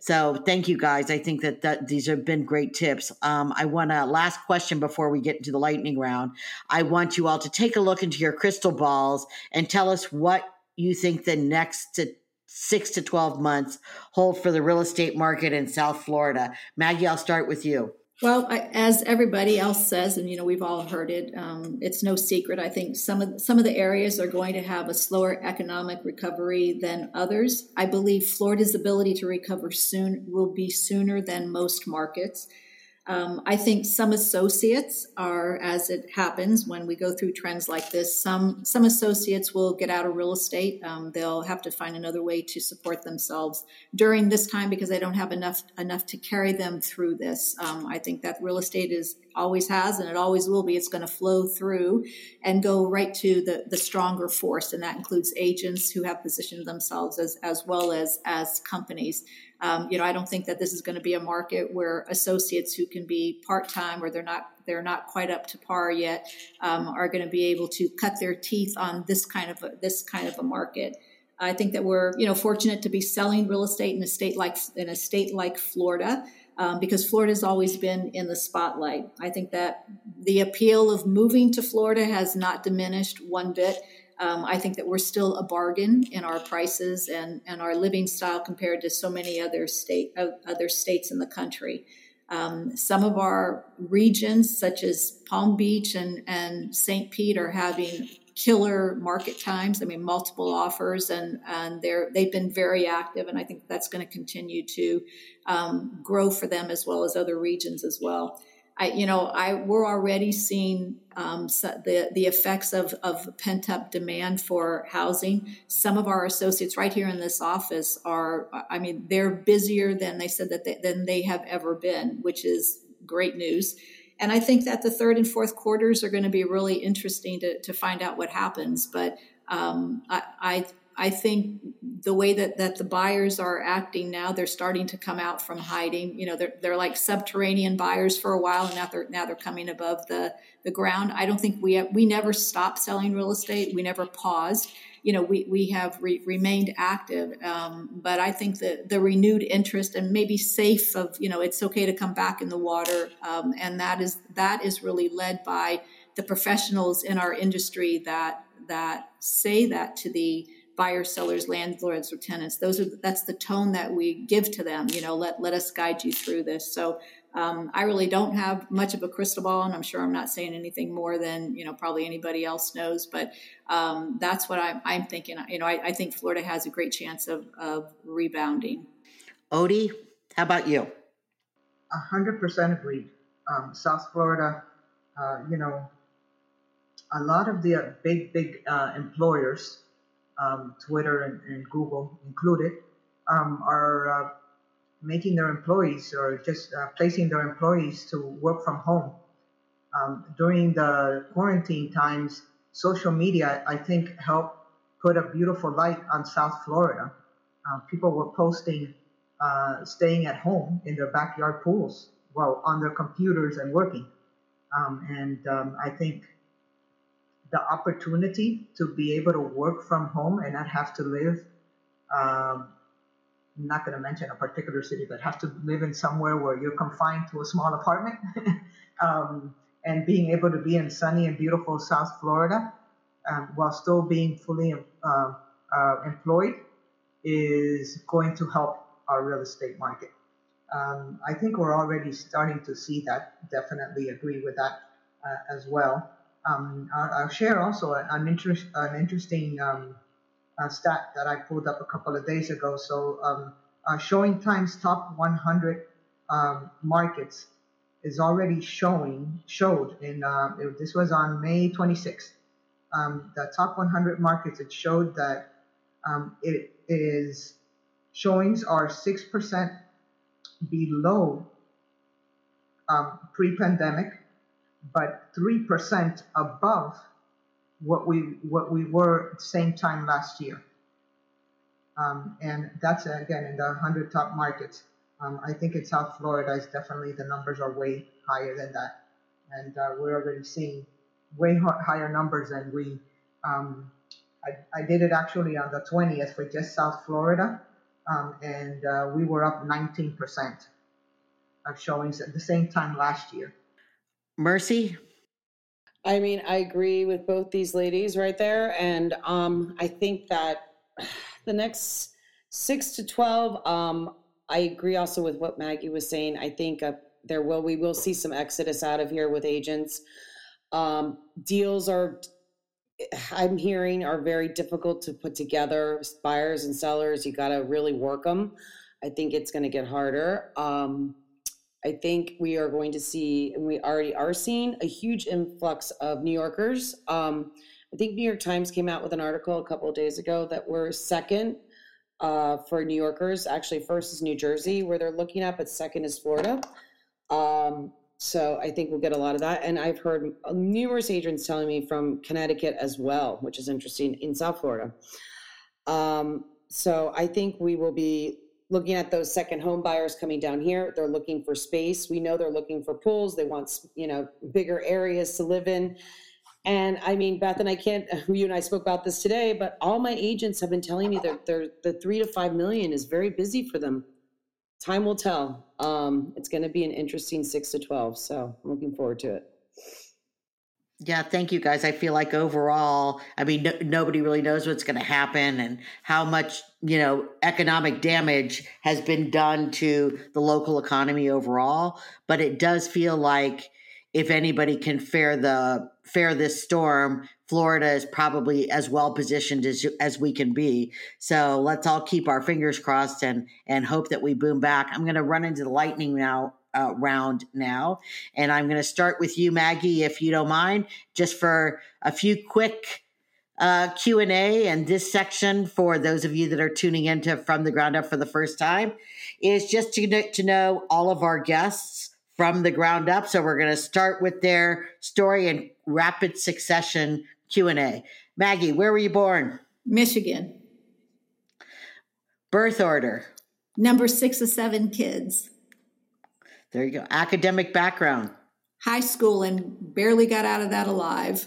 [0.00, 1.10] So thank you guys.
[1.10, 3.12] I think that, that these have been great tips.
[3.22, 6.32] Um, I want a last question before we get into the lightning round.
[6.68, 10.10] I want you all to take a look into your crystal balls and tell us
[10.10, 10.44] what
[10.76, 12.14] you think the next to
[12.46, 13.78] six to 12 months
[14.12, 16.52] hold for the real estate market in South Florida.
[16.76, 17.94] Maggie, I'll start with you.
[18.22, 22.02] Well, I, as everybody else says, and you know we've all heard it, um, it's
[22.02, 22.58] no secret.
[22.58, 26.00] I think some of some of the areas are going to have a slower economic
[26.04, 27.70] recovery than others.
[27.78, 32.46] I believe Florida's ability to recover soon will be sooner than most markets.
[33.10, 37.90] Um, I think some associates are, as it happens when we go through trends like
[37.90, 40.80] this, some some associates will get out of real estate.
[40.84, 43.64] Um, they'll have to find another way to support themselves
[43.96, 47.56] during this time because they don't have enough enough to carry them through this.
[47.58, 50.76] Um, I think that real estate is always has and it always will be.
[50.76, 52.04] It's going to flow through
[52.44, 56.64] and go right to the the stronger force, and that includes agents who have positioned
[56.64, 59.24] themselves as as well as as companies.
[59.62, 62.06] Um, you know, I don't think that this is going to be a market where
[62.08, 65.90] associates who can be part time or they're not they're not quite up to par
[65.90, 66.28] yet
[66.60, 69.72] um, are going to be able to cut their teeth on this kind of a,
[69.80, 70.96] this kind of a market.
[71.38, 74.36] I think that we're you know fortunate to be selling real estate in a state
[74.36, 76.24] like in a state like Florida.
[76.58, 79.08] Um, because Florida has always been in the spotlight.
[79.18, 79.86] I think that
[80.20, 83.78] the appeal of moving to Florida has not diminished one bit.
[84.20, 88.06] Um, I think that we're still a bargain in our prices and, and our living
[88.06, 91.86] style compared to so many other state uh, other states in the country.
[92.28, 97.10] Um, some of our regions, such as Palm Beach and, and St.
[97.10, 99.82] Pete, are having killer market times.
[99.82, 103.88] I mean, multiple offers, and and they're they've been very active, and I think that's
[103.88, 105.02] going to continue to
[105.46, 108.40] um, grow for them as well as other regions as well.
[108.80, 113.90] I, you know, I we're already seeing um, the the effects of of pent up
[113.90, 115.54] demand for housing.
[115.68, 120.16] Some of our associates right here in this office are, I mean, they're busier than
[120.16, 123.76] they said that they, than they have ever been, which is great news.
[124.18, 127.38] And I think that the third and fourth quarters are going to be really interesting
[127.40, 128.86] to to find out what happens.
[128.86, 131.60] But um, I, I I think
[132.02, 135.58] the way that, that the buyers are acting now, they're starting to come out from
[135.58, 136.18] hiding.
[136.18, 139.36] You know, they're, they're like subterranean buyers for a while, and now they're now they're
[139.36, 140.34] coming above the,
[140.64, 141.12] the ground.
[141.12, 143.74] I don't think we have, we never stopped selling real estate.
[143.74, 144.70] We never paused.
[145.02, 149.42] You know, we we have re- remained active, um, but I think that the renewed
[149.42, 153.10] interest and maybe safe of you know it's okay to come back in the water,
[153.26, 155.80] um, and that is that is really led by
[156.16, 160.46] the professionals in our industry that that say that to the
[160.80, 162.56] buyers, sellers, landlords, or tenants.
[162.56, 164.88] Those are that's the tone that we give to them.
[164.88, 166.72] You know, let let us guide you through this.
[166.72, 167.00] So
[167.34, 170.30] um, I really don't have much of a crystal ball, and I'm sure I'm not
[170.30, 173.04] saying anything more than you know probably anybody else knows.
[173.04, 173.34] But
[173.68, 175.36] um, that's what I'm, I'm thinking.
[175.50, 178.86] You know, I, I, think Florida has a great chance of, of rebounding.
[179.52, 179.92] Ody,
[180.34, 180.90] how about you?
[181.92, 183.10] A hundred percent agreed.
[183.52, 184.62] Um, South Florida,
[185.20, 185.90] uh, you know,
[187.12, 189.80] a lot of the big big uh, employers
[190.40, 192.72] um, Twitter and, and, Google included,
[193.28, 194.28] um, are uh,
[195.02, 199.12] making their employees or just uh, placing their employees to work from home.
[199.94, 202.42] Um, during the quarantine times,
[202.72, 204.56] social media, I think, helped
[205.02, 207.12] put a beautiful light on South Florida.
[207.68, 208.94] Uh, people were posting
[209.40, 214.06] uh, staying at home in their backyard pools while on their computers and working.
[214.76, 216.22] Um, and um, I think
[217.52, 221.36] the opportunity to be able to work from home and not have to live
[222.14, 222.74] um,
[223.58, 226.56] I'm not going to mention a particular city, but have to live in somewhere where
[226.56, 228.16] you're confined to a small apartment,
[229.02, 229.54] um,
[229.84, 232.72] and being able to be in sunny and beautiful South Florida
[233.30, 234.74] um, while still being fully
[235.04, 235.32] uh,
[235.76, 236.54] uh, employed
[237.24, 238.76] is going to help
[239.08, 240.10] our real estate market.
[240.74, 243.22] Um, I think we're already starting to see that.
[243.50, 244.72] Definitely agree with that
[245.24, 246.10] uh, as well.
[246.48, 249.94] Um, I'll, share also an, interest, an interesting um,
[250.68, 252.76] stat that I pulled up a couple of days ago.
[252.76, 253.52] So, um,
[253.86, 255.86] uh, ShowingTime's top 100
[256.30, 257.46] um, markets
[258.02, 262.30] is already showing showed in uh, it, this was on May 26th.
[262.92, 265.52] Um, the top 100 markets it showed that
[266.06, 267.54] um, it is
[268.12, 269.72] showings are six percent
[270.68, 271.46] below
[273.32, 274.12] pre-pandemic
[274.92, 276.98] but 3% above
[277.80, 280.62] what we what we were at the same time last year.
[281.96, 284.84] Um, and that's again in the 100 top markets.
[285.20, 289.02] Um, I think in South Florida is definitely the numbers are way higher than that,
[289.52, 290.86] and uh, we're already seeing
[291.36, 292.98] way higher numbers than we.
[293.44, 293.90] Um,
[294.44, 297.60] I, I, did it actually on the 20th for just South Florida,
[298.10, 300.66] um, and uh, we were up 19%
[301.66, 303.54] of showings at the same time last year.
[304.36, 304.96] Mercy?
[306.04, 308.74] I mean, I agree with both these ladies right there.
[308.80, 310.72] And um, I think that
[311.44, 312.10] the next
[312.48, 314.14] six to 12, um,
[314.48, 316.38] I agree also with what Maggie was saying.
[316.38, 316.92] I think uh,
[317.24, 320.00] there will, we will see some exodus out of here with agents.
[320.72, 322.20] Um, deals are,
[323.32, 326.02] I'm hearing, are very difficult to put together.
[326.22, 328.52] Buyers and sellers, you got to really work them.
[329.04, 330.52] I think it's going to get harder.
[330.56, 331.14] Um,
[331.84, 335.90] I think we are going to see, and we already are seeing, a huge influx
[335.92, 336.96] of New Yorkers.
[337.08, 337.52] Um,
[337.92, 340.46] I think New York Times came out with an article a couple of days ago
[340.46, 341.56] that we're second
[342.20, 343.46] uh, for New Yorkers.
[343.46, 346.60] Actually, first is New Jersey, where they're looking at, but second is Florida.
[347.30, 349.62] Um, so I think we'll get a lot of that.
[349.64, 354.34] And I've heard numerous agents telling me from Connecticut as well, which is interesting in
[354.34, 354.92] South Florida.
[355.86, 358.36] Um, so I think we will be
[358.70, 362.08] looking at those second home buyers coming down here they're looking for space.
[362.08, 363.36] We know they're looking for pools.
[363.36, 365.96] They want you know bigger areas to live in.
[366.64, 369.78] And i mean beth and i can't you and i spoke about this today but
[369.80, 373.04] all my agents have been telling me that they're the three to five million is
[373.04, 374.04] very busy for them.
[374.78, 375.66] Time will tell.
[375.78, 379.34] Um, it's going to be an interesting six to 12 so i'm looking forward to
[379.36, 379.44] it
[381.02, 381.82] yeah, thank you guys.
[381.82, 385.78] I feel like overall, I mean, no, nobody really knows what's going to happen and
[386.02, 391.98] how much, you know, economic damage has been done to the local economy overall.
[392.26, 393.70] But it does feel like
[394.12, 399.86] if anybody can fare the fare this storm, Florida is probably as well positioned as
[400.00, 400.92] as we can be.
[401.18, 404.88] So let's all keep our fingers crossed and and hope that we boom back.
[404.92, 408.00] I'm going to run into the lightning now uh, round now.
[408.34, 412.12] And I'm going to start with you, Maggie, if you don't mind, just for a
[412.12, 413.04] few quick
[413.58, 414.66] uh, Q&A.
[414.68, 418.06] And this section, for those of you that are tuning into From the Ground Up
[418.06, 418.92] for the first time,
[419.42, 423.28] is just to, to know all of our guests from the ground up.
[423.28, 428.02] So we're going to start with their story in rapid succession Q&A.
[428.36, 429.60] Maggie, where were you born?
[429.84, 430.54] Michigan.
[432.50, 433.26] Birth order.
[433.76, 435.50] Number six of seven kids.
[436.72, 437.06] There you go.
[437.10, 438.30] Academic background.
[438.84, 441.46] High school and barely got out of that alive.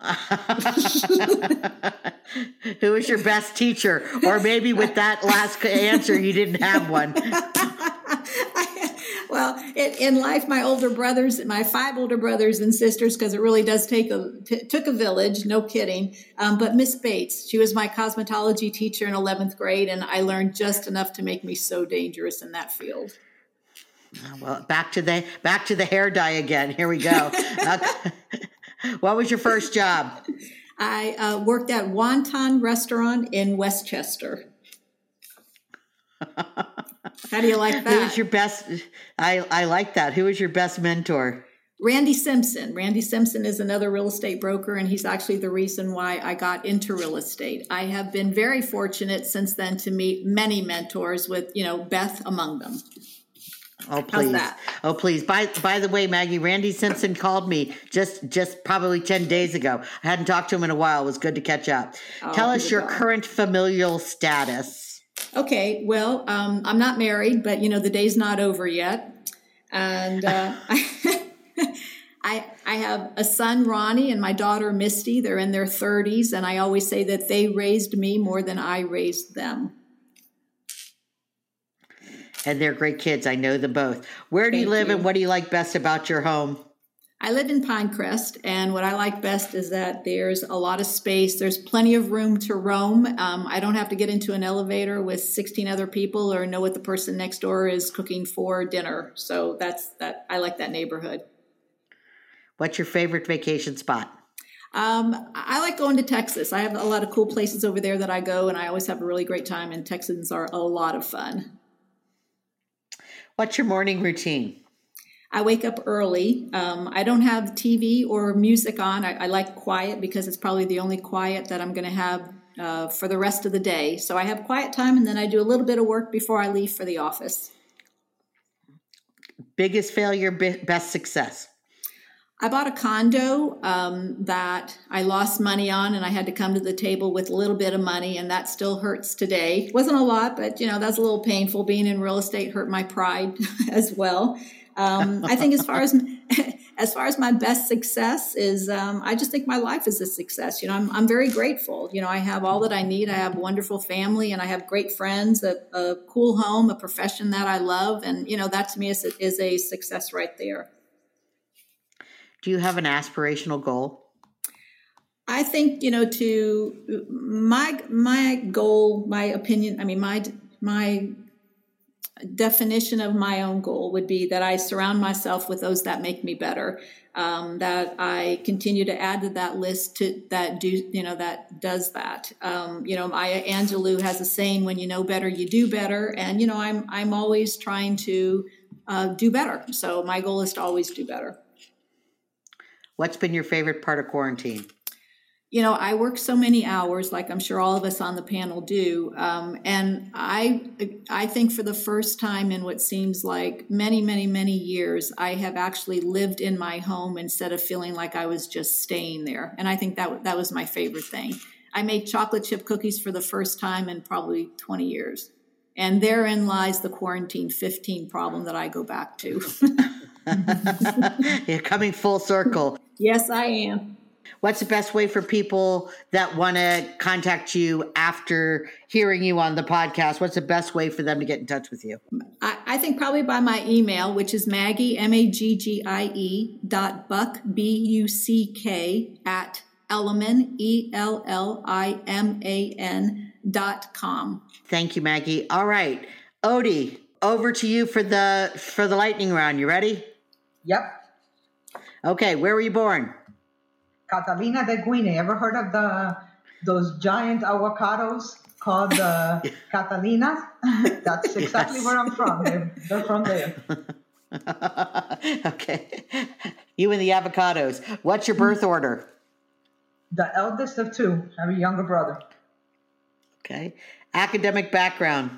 [2.80, 4.08] Who was your best teacher?
[4.24, 7.14] Or maybe with that last answer, you didn't have one.
[9.28, 13.62] well, in life, my older brothers, my five older brothers and sisters, because it really
[13.62, 16.14] does take a t- took a village, no kidding.
[16.38, 20.54] Um, but Miss Bates, she was my cosmetology teacher in eleventh grade, and I learned
[20.54, 23.18] just enough to make me so dangerous in that field.
[24.40, 26.70] Well, back to the back to the hair dye again.
[26.70, 27.30] Here we go.
[29.00, 30.24] what was your first job?
[30.78, 34.44] I uh, worked at Wonton Restaurant in Westchester.
[37.30, 37.92] How do you like that?
[37.92, 38.64] Who was your best?
[39.18, 40.14] I, I like that.
[40.14, 41.44] Who was your best mentor?
[41.80, 42.74] Randy Simpson.
[42.74, 46.64] Randy Simpson is another real estate broker, and he's actually the reason why I got
[46.64, 47.66] into real estate.
[47.70, 52.20] I have been very fortunate since then to meet many mentors, with you know Beth
[52.26, 52.82] among them.
[53.90, 54.36] Oh please!
[54.84, 55.22] Oh please!
[55.22, 59.82] By by the way, Maggie, Randy Simpson called me just just probably ten days ago.
[60.02, 61.02] I hadn't talked to him in a while.
[61.02, 61.94] It was good to catch up.
[62.22, 65.00] Oh, Tell us your current familial status.
[65.34, 69.30] Okay, well, um, I'm not married, but you know the day's not over yet,
[69.72, 70.54] and uh,
[72.22, 75.20] I I have a son, Ronnie, and my daughter, Misty.
[75.20, 78.80] They're in their 30s, and I always say that they raised me more than I
[78.80, 79.72] raised them
[82.46, 83.26] and they're great kids.
[83.26, 84.06] I know them both.
[84.30, 84.94] Where do Thank you live you.
[84.94, 86.58] and what do you like best about your home?
[87.20, 90.86] I live in Pinecrest, and what I like best is that there's a lot of
[90.86, 91.40] space.
[91.40, 93.06] There's plenty of room to roam.
[93.06, 96.60] Um, I don't have to get into an elevator with 16 other people or know
[96.60, 99.10] what the person next door is cooking for dinner.
[99.16, 100.26] So that's that.
[100.30, 101.22] I like that neighborhood.
[102.58, 104.12] What's your favorite vacation spot?
[104.72, 106.52] Um, I like going to Texas.
[106.52, 108.86] I have a lot of cool places over there that I go, and I always
[108.86, 109.72] have a really great time.
[109.72, 111.58] And Texans are a lot of fun.
[113.38, 114.64] What's your morning routine?
[115.30, 116.50] I wake up early.
[116.52, 119.04] Um, I don't have TV or music on.
[119.04, 122.32] I, I, like quiet because it's probably the only quiet that I'm going to have
[122.58, 123.96] uh, for the rest of the day.
[123.96, 126.42] So I have quiet time and then I do a little bit of work before
[126.42, 127.52] I leave for the office.
[129.54, 131.46] Biggest failure, best success?
[132.40, 136.54] I bought a condo um, that I lost money on, and I had to come
[136.54, 139.66] to the table with a little bit of money, and that still hurts today.
[139.66, 141.64] It wasn't a lot, but you know that's a little painful.
[141.64, 143.36] Being in real estate hurt my pride
[143.72, 144.40] as well.
[144.76, 146.00] Um, I think as far as
[146.78, 150.06] as far as my best success is, um, I just think my life is a
[150.06, 150.62] success.
[150.62, 151.90] You know, I'm I'm very grateful.
[151.92, 153.10] You know, I have all that I need.
[153.10, 156.76] I have a wonderful family, and I have great friends, a, a cool home, a
[156.76, 160.38] profession that I love, and you know that to me is, is a success right
[160.38, 160.70] there.
[162.42, 164.04] Do you have an aspirational goal?
[165.26, 169.80] I think you know to my my goal, my opinion.
[169.80, 170.24] I mean, my
[170.60, 171.08] my
[172.34, 176.24] definition of my own goal would be that I surround myself with those that make
[176.24, 176.80] me better.
[177.14, 181.60] Um, that I continue to add to that list to that do you know that
[181.60, 182.32] does that.
[182.40, 186.14] Um, you know, Maya Angelou has a saying: "When you know better, you do better."
[186.16, 188.46] And you know, I'm I'm always trying to
[188.86, 189.64] uh, do better.
[189.72, 191.38] So my goal is to always do better.
[192.98, 194.66] What's been your favorite part of quarantine?
[195.52, 198.22] You know, I work so many hours, like I'm sure all of us on the
[198.22, 200.68] panel do, um, and I,
[201.08, 205.34] I think for the first time in what seems like many, many, many years, I
[205.34, 209.54] have actually lived in my home instead of feeling like I was just staying there.
[209.58, 211.36] And I think that that was my favorite thing.
[211.72, 215.30] I made chocolate chip cookies for the first time in probably 20 years,
[215.76, 219.40] and therein lies the quarantine 15 problem that I go back to.
[221.46, 222.76] You're coming full circle.
[222.98, 223.96] Yes, I am.
[224.40, 229.54] What's the best way for people that want to contact you after hearing you on
[229.54, 230.20] the podcast?
[230.20, 231.98] What's the best way for them to get in touch with you?
[232.42, 236.10] I, I think probably by my email, which is Maggie, M A G G I
[236.14, 242.72] E, dot Buck, B U C K, at Elliman, E L L I M A
[242.78, 244.42] N, dot com.
[244.66, 245.48] Thank you, Maggie.
[245.48, 246.06] All right.
[246.42, 249.58] Ody, over to you for the for the lightning round.
[249.58, 250.04] You ready?
[250.64, 250.94] Yep.
[252.04, 253.14] Okay, where were you born?
[254.10, 255.16] Catalina de Güines.
[255.16, 256.16] Ever heard of the
[256.64, 260.42] those giant avocados called the Catalinas?
[261.04, 261.84] That's exactly yes.
[261.84, 262.44] where I'm from.
[262.44, 263.56] They're, they're from there.
[265.46, 266.04] okay.
[266.76, 267.84] You and the avocados.
[268.02, 268.68] What's your birth mm-hmm.
[268.68, 269.08] order?
[270.12, 271.22] The eldest of two.
[271.38, 272.20] I have a younger brother.
[273.44, 273.74] Okay.
[274.14, 275.30] Academic background.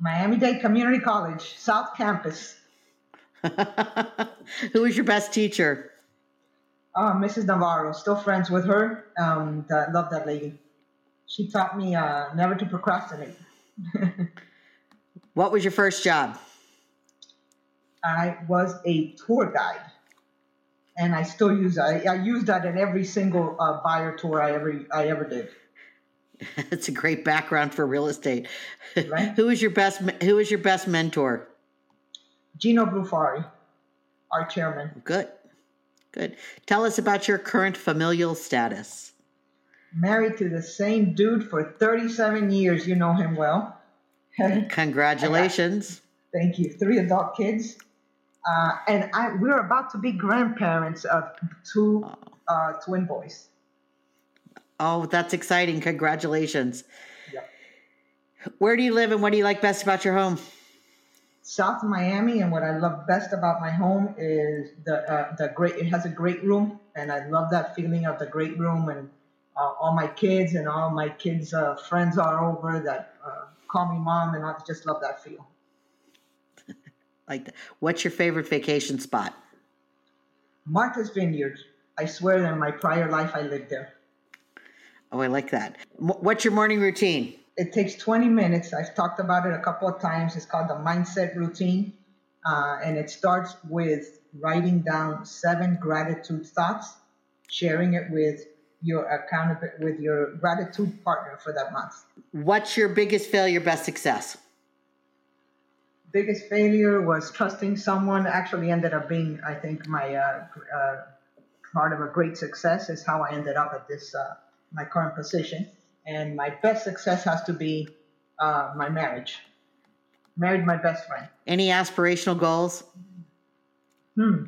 [0.00, 2.54] Miami Dade Community College, South Campus.
[4.72, 5.92] Who was your best teacher?
[6.94, 7.46] Uh, Mrs.
[7.46, 7.92] Navarro.
[7.92, 9.06] Still friends with her.
[9.18, 10.58] Um, love that lady.
[11.26, 13.36] She taught me uh, never to procrastinate.
[15.34, 16.38] what was your first job?
[18.02, 19.80] I was a tour guide,
[20.96, 22.06] and I still use that.
[22.06, 25.48] I, I use that in every single uh, buyer tour I ever I ever did.
[26.70, 28.46] That's a great background for real estate.
[28.96, 29.30] Right.
[29.36, 31.48] who is your best Who is your best mentor?
[32.56, 33.44] Gino Blefari,
[34.32, 35.02] our chairman.
[35.04, 35.28] Good,
[36.12, 36.36] good.
[36.66, 39.12] Tell us about your current familial status.
[39.94, 42.86] Married to the same dude for 37 years.
[42.86, 43.80] You know him well.
[44.68, 46.00] Congratulations.
[46.32, 46.72] Thank you.
[46.72, 47.76] Three adult kids.
[48.48, 51.24] Uh, and I, we're about to be grandparents of
[51.70, 52.08] two
[52.46, 53.48] uh, twin boys.
[54.80, 55.80] Oh, that's exciting.
[55.80, 56.84] Congratulations.
[57.32, 57.50] Yep.
[58.58, 60.38] Where do you live and what do you like best about your home?
[61.48, 65.76] South Miami, and what I love best about my home is the uh, the great.
[65.76, 68.90] It has a great room, and I love that feeling of the great room.
[68.90, 69.08] And
[69.56, 73.90] uh, all my kids and all my kids' uh, friends are over that uh, call
[73.90, 75.48] me mom, and I just love that feel.
[77.26, 77.54] Like, that.
[77.80, 79.34] what's your favorite vacation spot?
[80.66, 81.58] Martha's Vineyard.
[81.98, 83.94] I swear, that in my prior life, I lived there.
[85.12, 85.76] Oh, I like that.
[85.96, 87.34] What's your morning routine?
[87.58, 88.72] It takes 20 minutes.
[88.72, 90.36] I've talked about it a couple of times.
[90.36, 91.92] It's called the mindset routine.
[92.46, 96.94] Uh, and it starts with writing down seven gratitude thoughts,
[97.48, 98.46] sharing it with
[98.80, 101.94] your account with your gratitude partner for that month.
[102.30, 104.36] What's your biggest failure, best success?
[106.12, 108.28] Biggest failure was trusting someone.
[108.28, 110.96] Actually, ended up being, I think, my uh, uh,
[111.72, 114.36] part of a great success is how I ended up at this uh,
[114.72, 115.68] my current position.
[116.08, 117.86] And my best success has to be
[118.38, 119.40] uh, my marriage.
[120.38, 121.28] Married my best friend.
[121.46, 122.82] Any aspirational goals?
[124.16, 124.44] Hmm.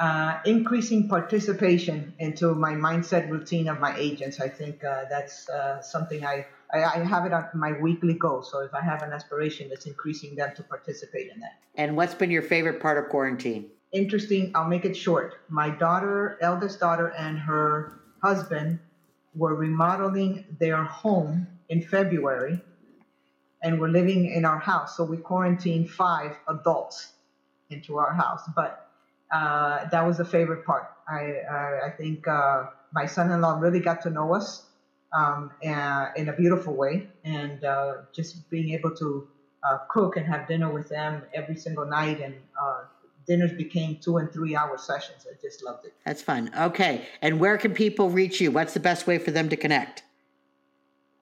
[0.00, 4.40] Uh, increasing participation into my mindset routine of my agents.
[4.40, 8.42] I think uh, that's uh, something I, I, I have it on my weekly goal.
[8.42, 11.58] So if I have an aspiration, it's increasing them to participate in that.
[11.74, 13.70] And what's been your favorite part of quarantine?
[13.92, 14.50] Interesting.
[14.54, 15.34] I'll make it short.
[15.50, 18.78] My daughter, eldest daughter, and her husband
[19.34, 22.62] were remodeling their home in February,
[23.62, 24.96] and we're living in our house.
[24.96, 27.12] So we quarantined five adults
[27.70, 28.72] into our house, but
[29.32, 30.84] uh, that was the favorite part.
[31.08, 34.62] I I, I think uh, my son-in-law really got to know us
[35.12, 35.50] um,
[36.16, 39.24] in a beautiful way, and uh, just being able to
[39.62, 42.82] uh, cook and have dinner with them every single night, and uh,
[43.26, 45.26] dinners became two and three hour sessions.
[45.30, 45.94] I just loved it.
[46.04, 46.50] That's fun.
[46.58, 47.06] Okay.
[47.20, 48.50] And where can people reach you?
[48.50, 50.02] What's the best way for them to connect?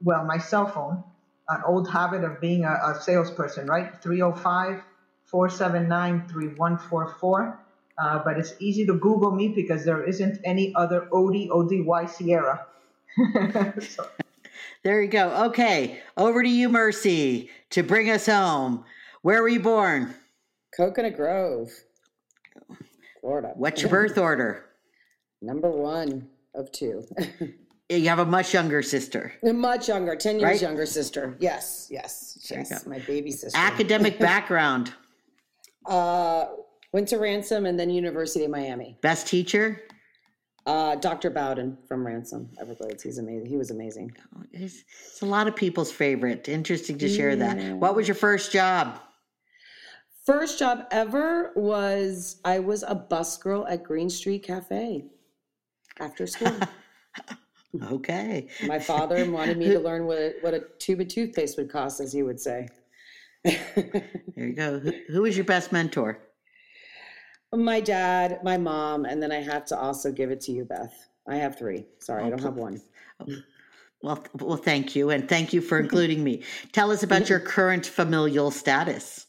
[0.02, 1.02] Well, my cell phone,
[1.48, 4.00] an old habit of being a, a salesperson, right?
[4.02, 4.82] 305
[5.26, 7.60] 479 3144.
[7.98, 12.66] Uh, but it's easy to Google me because there isn't any other OD, ODY Sierra.
[13.80, 14.06] so,
[14.82, 15.46] There you go.
[15.48, 16.00] Okay.
[16.16, 18.84] Over to you, Mercy, to bring us home.
[19.22, 20.14] Where were you born?
[20.74, 21.70] Coconut Grove,
[23.20, 23.52] Florida.
[23.54, 24.66] What's your birth order?
[25.42, 27.04] Number one of two.
[27.92, 29.32] You have a much younger sister.
[29.42, 30.62] A Much younger, 10 years Right?
[30.62, 31.36] younger sister.
[31.40, 32.86] Yes, yes, There yes.
[32.86, 33.58] My baby sister.
[33.58, 34.94] Academic background.
[35.86, 36.44] Uh,
[36.92, 38.96] went to Ransom and then University of Miami.
[39.02, 39.82] Best teacher?
[40.66, 41.30] Uh, Dr.
[41.30, 43.02] Bowden from Ransom, Everglades.
[43.02, 43.46] He's amazing.
[43.46, 44.12] He was amazing.
[44.52, 46.48] It's, it's a lot of people's favorite.
[46.48, 47.58] Interesting to share that.
[47.76, 49.00] What was your first job?
[50.24, 55.04] First job ever was I was a bus girl at Green Street Cafe
[55.98, 56.52] after school.
[57.82, 58.48] Okay.
[58.66, 62.00] My father wanted me to learn what a, what a tube of toothpaste would cost,
[62.00, 62.68] as he would say.
[63.44, 64.78] There you go.
[64.78, 66.18] Who, who was your best mentor?
[67.52, 71.08] my dad, my mom, and then I have to also give it to you, Beth.
[71.28, 71.84] I have three.
[71.98, 72.80] Sorry, I don't have one.
[73.20, 73.26] Oh,
[74.02, 76.42] well, well, thank you, and thank you for including me.
[76.72, 79.26] Tell us about your current familial status.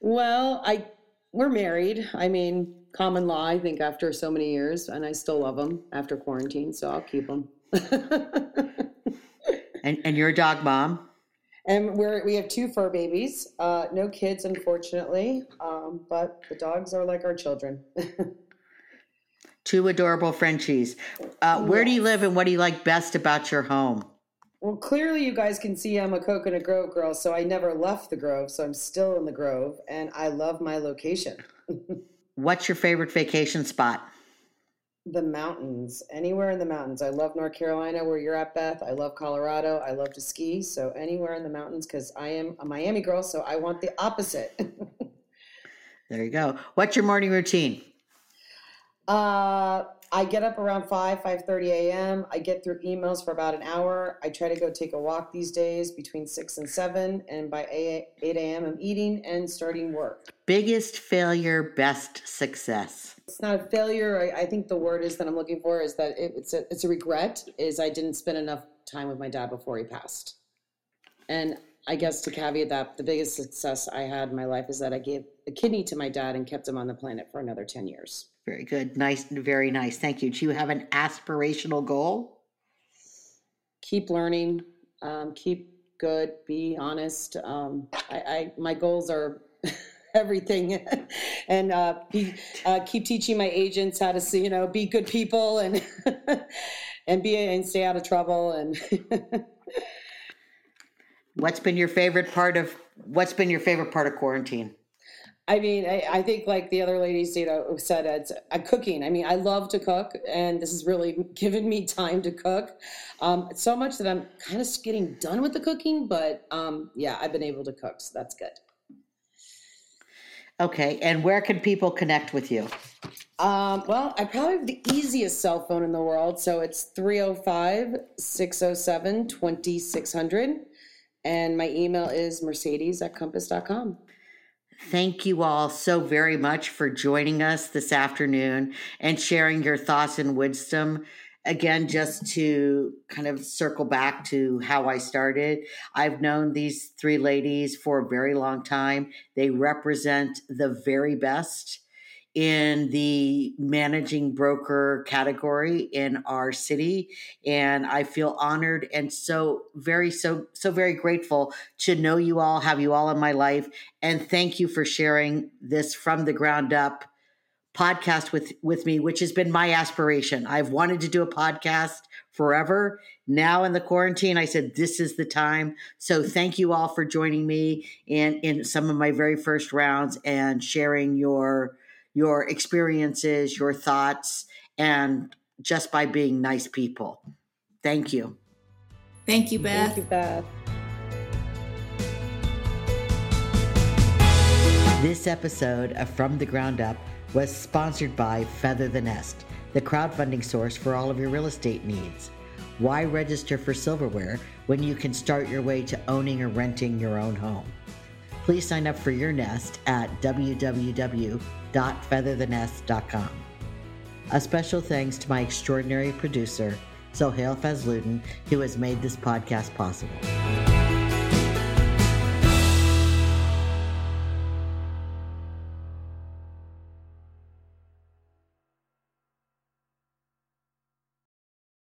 [0.00, 0.84] Well, I
[1.32, 2.08] we're married.
[2.14, 3.44] I mean, common law.
[3.46, 7.02] I think after so many years, and I still love him after quarantine, so I'll
[7.02, 7.48] keep him.
[9.82, 11.08] And and you're a dog mom.
[11.66, 13.48] and we're we have two fur babies.
[13.58, 17.82] Uh, no kids, unfortunately, um, but the dogs are like our children.
[19.64, 20.96] Two adorable Frenchies.
[21.42, 24.04] Uh, where do you live and what do you like best about your home?
[24.60, 28.10] Well, clearly, you guys can see I'm a Coconut Grove girl, so I never left
[28.10, 31.36] the Grove, so I'm still in the Grove, and I love my location.
[32.34, 34.06] What's your favorite vacation spot?
[35.06, 37.02] The mountains, anywhere in the mountains.
[37.02, 38.82] I love North Carolina, where you're at, Beth.
[38.82, 39.78] I love Colorado.
[39.78, 40.62] I love to ski.
[40.62, 43.90] So anywhere in the mountains, because I am a Miami girl, so I want the
[43.98, 44.60] opposite.
[46.10, 46.58] There you go.
[46.74, 47.82] What's your morning routine?
[49.06, 52.26] Uh, I get up around 5, 5.30 a.m.
[52.32, 54.18] I get through emails for about an hour.
[54.24, 57.22] I try to go take a walk these days between 6 and 7.
[57.28, 60.32] And by 8, 8 a.m., I'm eating and starting work.
[60.46, 63.14] Biggest failure, best success.
[63.28, 64.32] It's not a failure.
[64.36, 66.62] I, I think the word is that I'm looking for is that it, it's, a,
[66.72, 70.38] it's a regret, is I didn't spend enough time with my dad before he passed.
[71.28, 71.56] And
[71.88, 74.92] I guess to caveat that, the biggest success I had in my life is that
[74.92, 77.64] I gave a kidney to my dad and kept him on the planet for another
[77.64, 78.26] 10 years.
[78.46, 78.96] Very good.
[78.96, 79.24] Nice.
[79.24, 79.96] Very nice.
[79.96, 80.30] Thank you.
[80.30, 82.42] Do you have an aspirational goal?
[83.82, 84.62] Keep learning,
[85.02, 87.36] um, keep good, be honest.
[87.42, 89.42] Um, I, I, my goals are
[90.14, 90.86] everything
[91.48, 92.34] and uh, be,
[92.66, 95.82] uh, keep teaching my agents how to see, you know, be good people and,
[97.06, 98.52] and be, and stay out of trouble.
[98.52, 98.76] And
[101.40, 104.74] what's been your favorite part of, what's been your favorite part of quarantine?
[105.48, 109.02] I mean, I, I, think like the other ladies, you know, said it's uh, cooking.
[109.02, 112.78] I mean, I love to cook, and this has really given me time to cook.
[113.20, 117.18] Um, so much that I'm kind of getting done with the cooking, but um, yeah,
[117.20, 118.52] I've been able to cook, so that's good.
[120.60, 122.68] Okay, and where can people connect with you?
[123.40, 127.96] Um, well, I probably have the easiest cell phone in the world, so it's 305
[128.18, 130.66] 607 2600.
[131.24, 133.98] And my email is mercedes at compass.com.
[134.84, 140.18] Thank you all so very much for joining us this afternoon and sharing your thoughts
[140.18, 141.04] and wisdom.
[141.44, 145.60] Again, just to kind of circle back to how I started,
[145.94, 149.10] I've known these three ladies for a very long time.
[149.36, 151.80] They represent the very best
[152.34, 157.08] in the managing broker category in our city
[157.44, 162.60] and i feel honored and so very so so very grateful to know you all
[162.60, 163.68] have you all in my life
[164.00, 167.04] and thank you for sharing this from the ground up
[167.74, 170.46] podcast with with me which has been my aspiration.
[170.46, 172.00] I've wanted to do a podcast
[172.32, 173.00] forever.
[173.26, 175.76] Now in the quarantine i said this is the time.
[175.98, 180.18] So thank you all for joining me in in some of my very first rounds
[180.24, 181.76] and sharing your
[182.14, 184.46] your experiences, your thoughts,
[184.78, 187.20] and just by being nice people.
[187.82, 188.36] Thank you.
[189.26, 189.94] Thank you, Beth.
[189.94, 190.44] Thank you, Beth.
[195.02, 196.96] This episode of From the Ground Up
[197.32, 201.84] was sponsored by Feather the Nest, the crowdfunding source for all of your real estate
[201.84, 202.30] needs.
[202.78, 207.18] Why register for silverware when you can start your way to owning or renting your
[207.18, 207.70] own home?
[208.44, 210.10] Please sign up for your nest at
[211.72, 213.30] www.featherthenest.com.
[214.32, 216.78] A special thanks to my extraordinary producer,
[217.12, 220.69] Sohail Fazludin, who has made this podcast possible.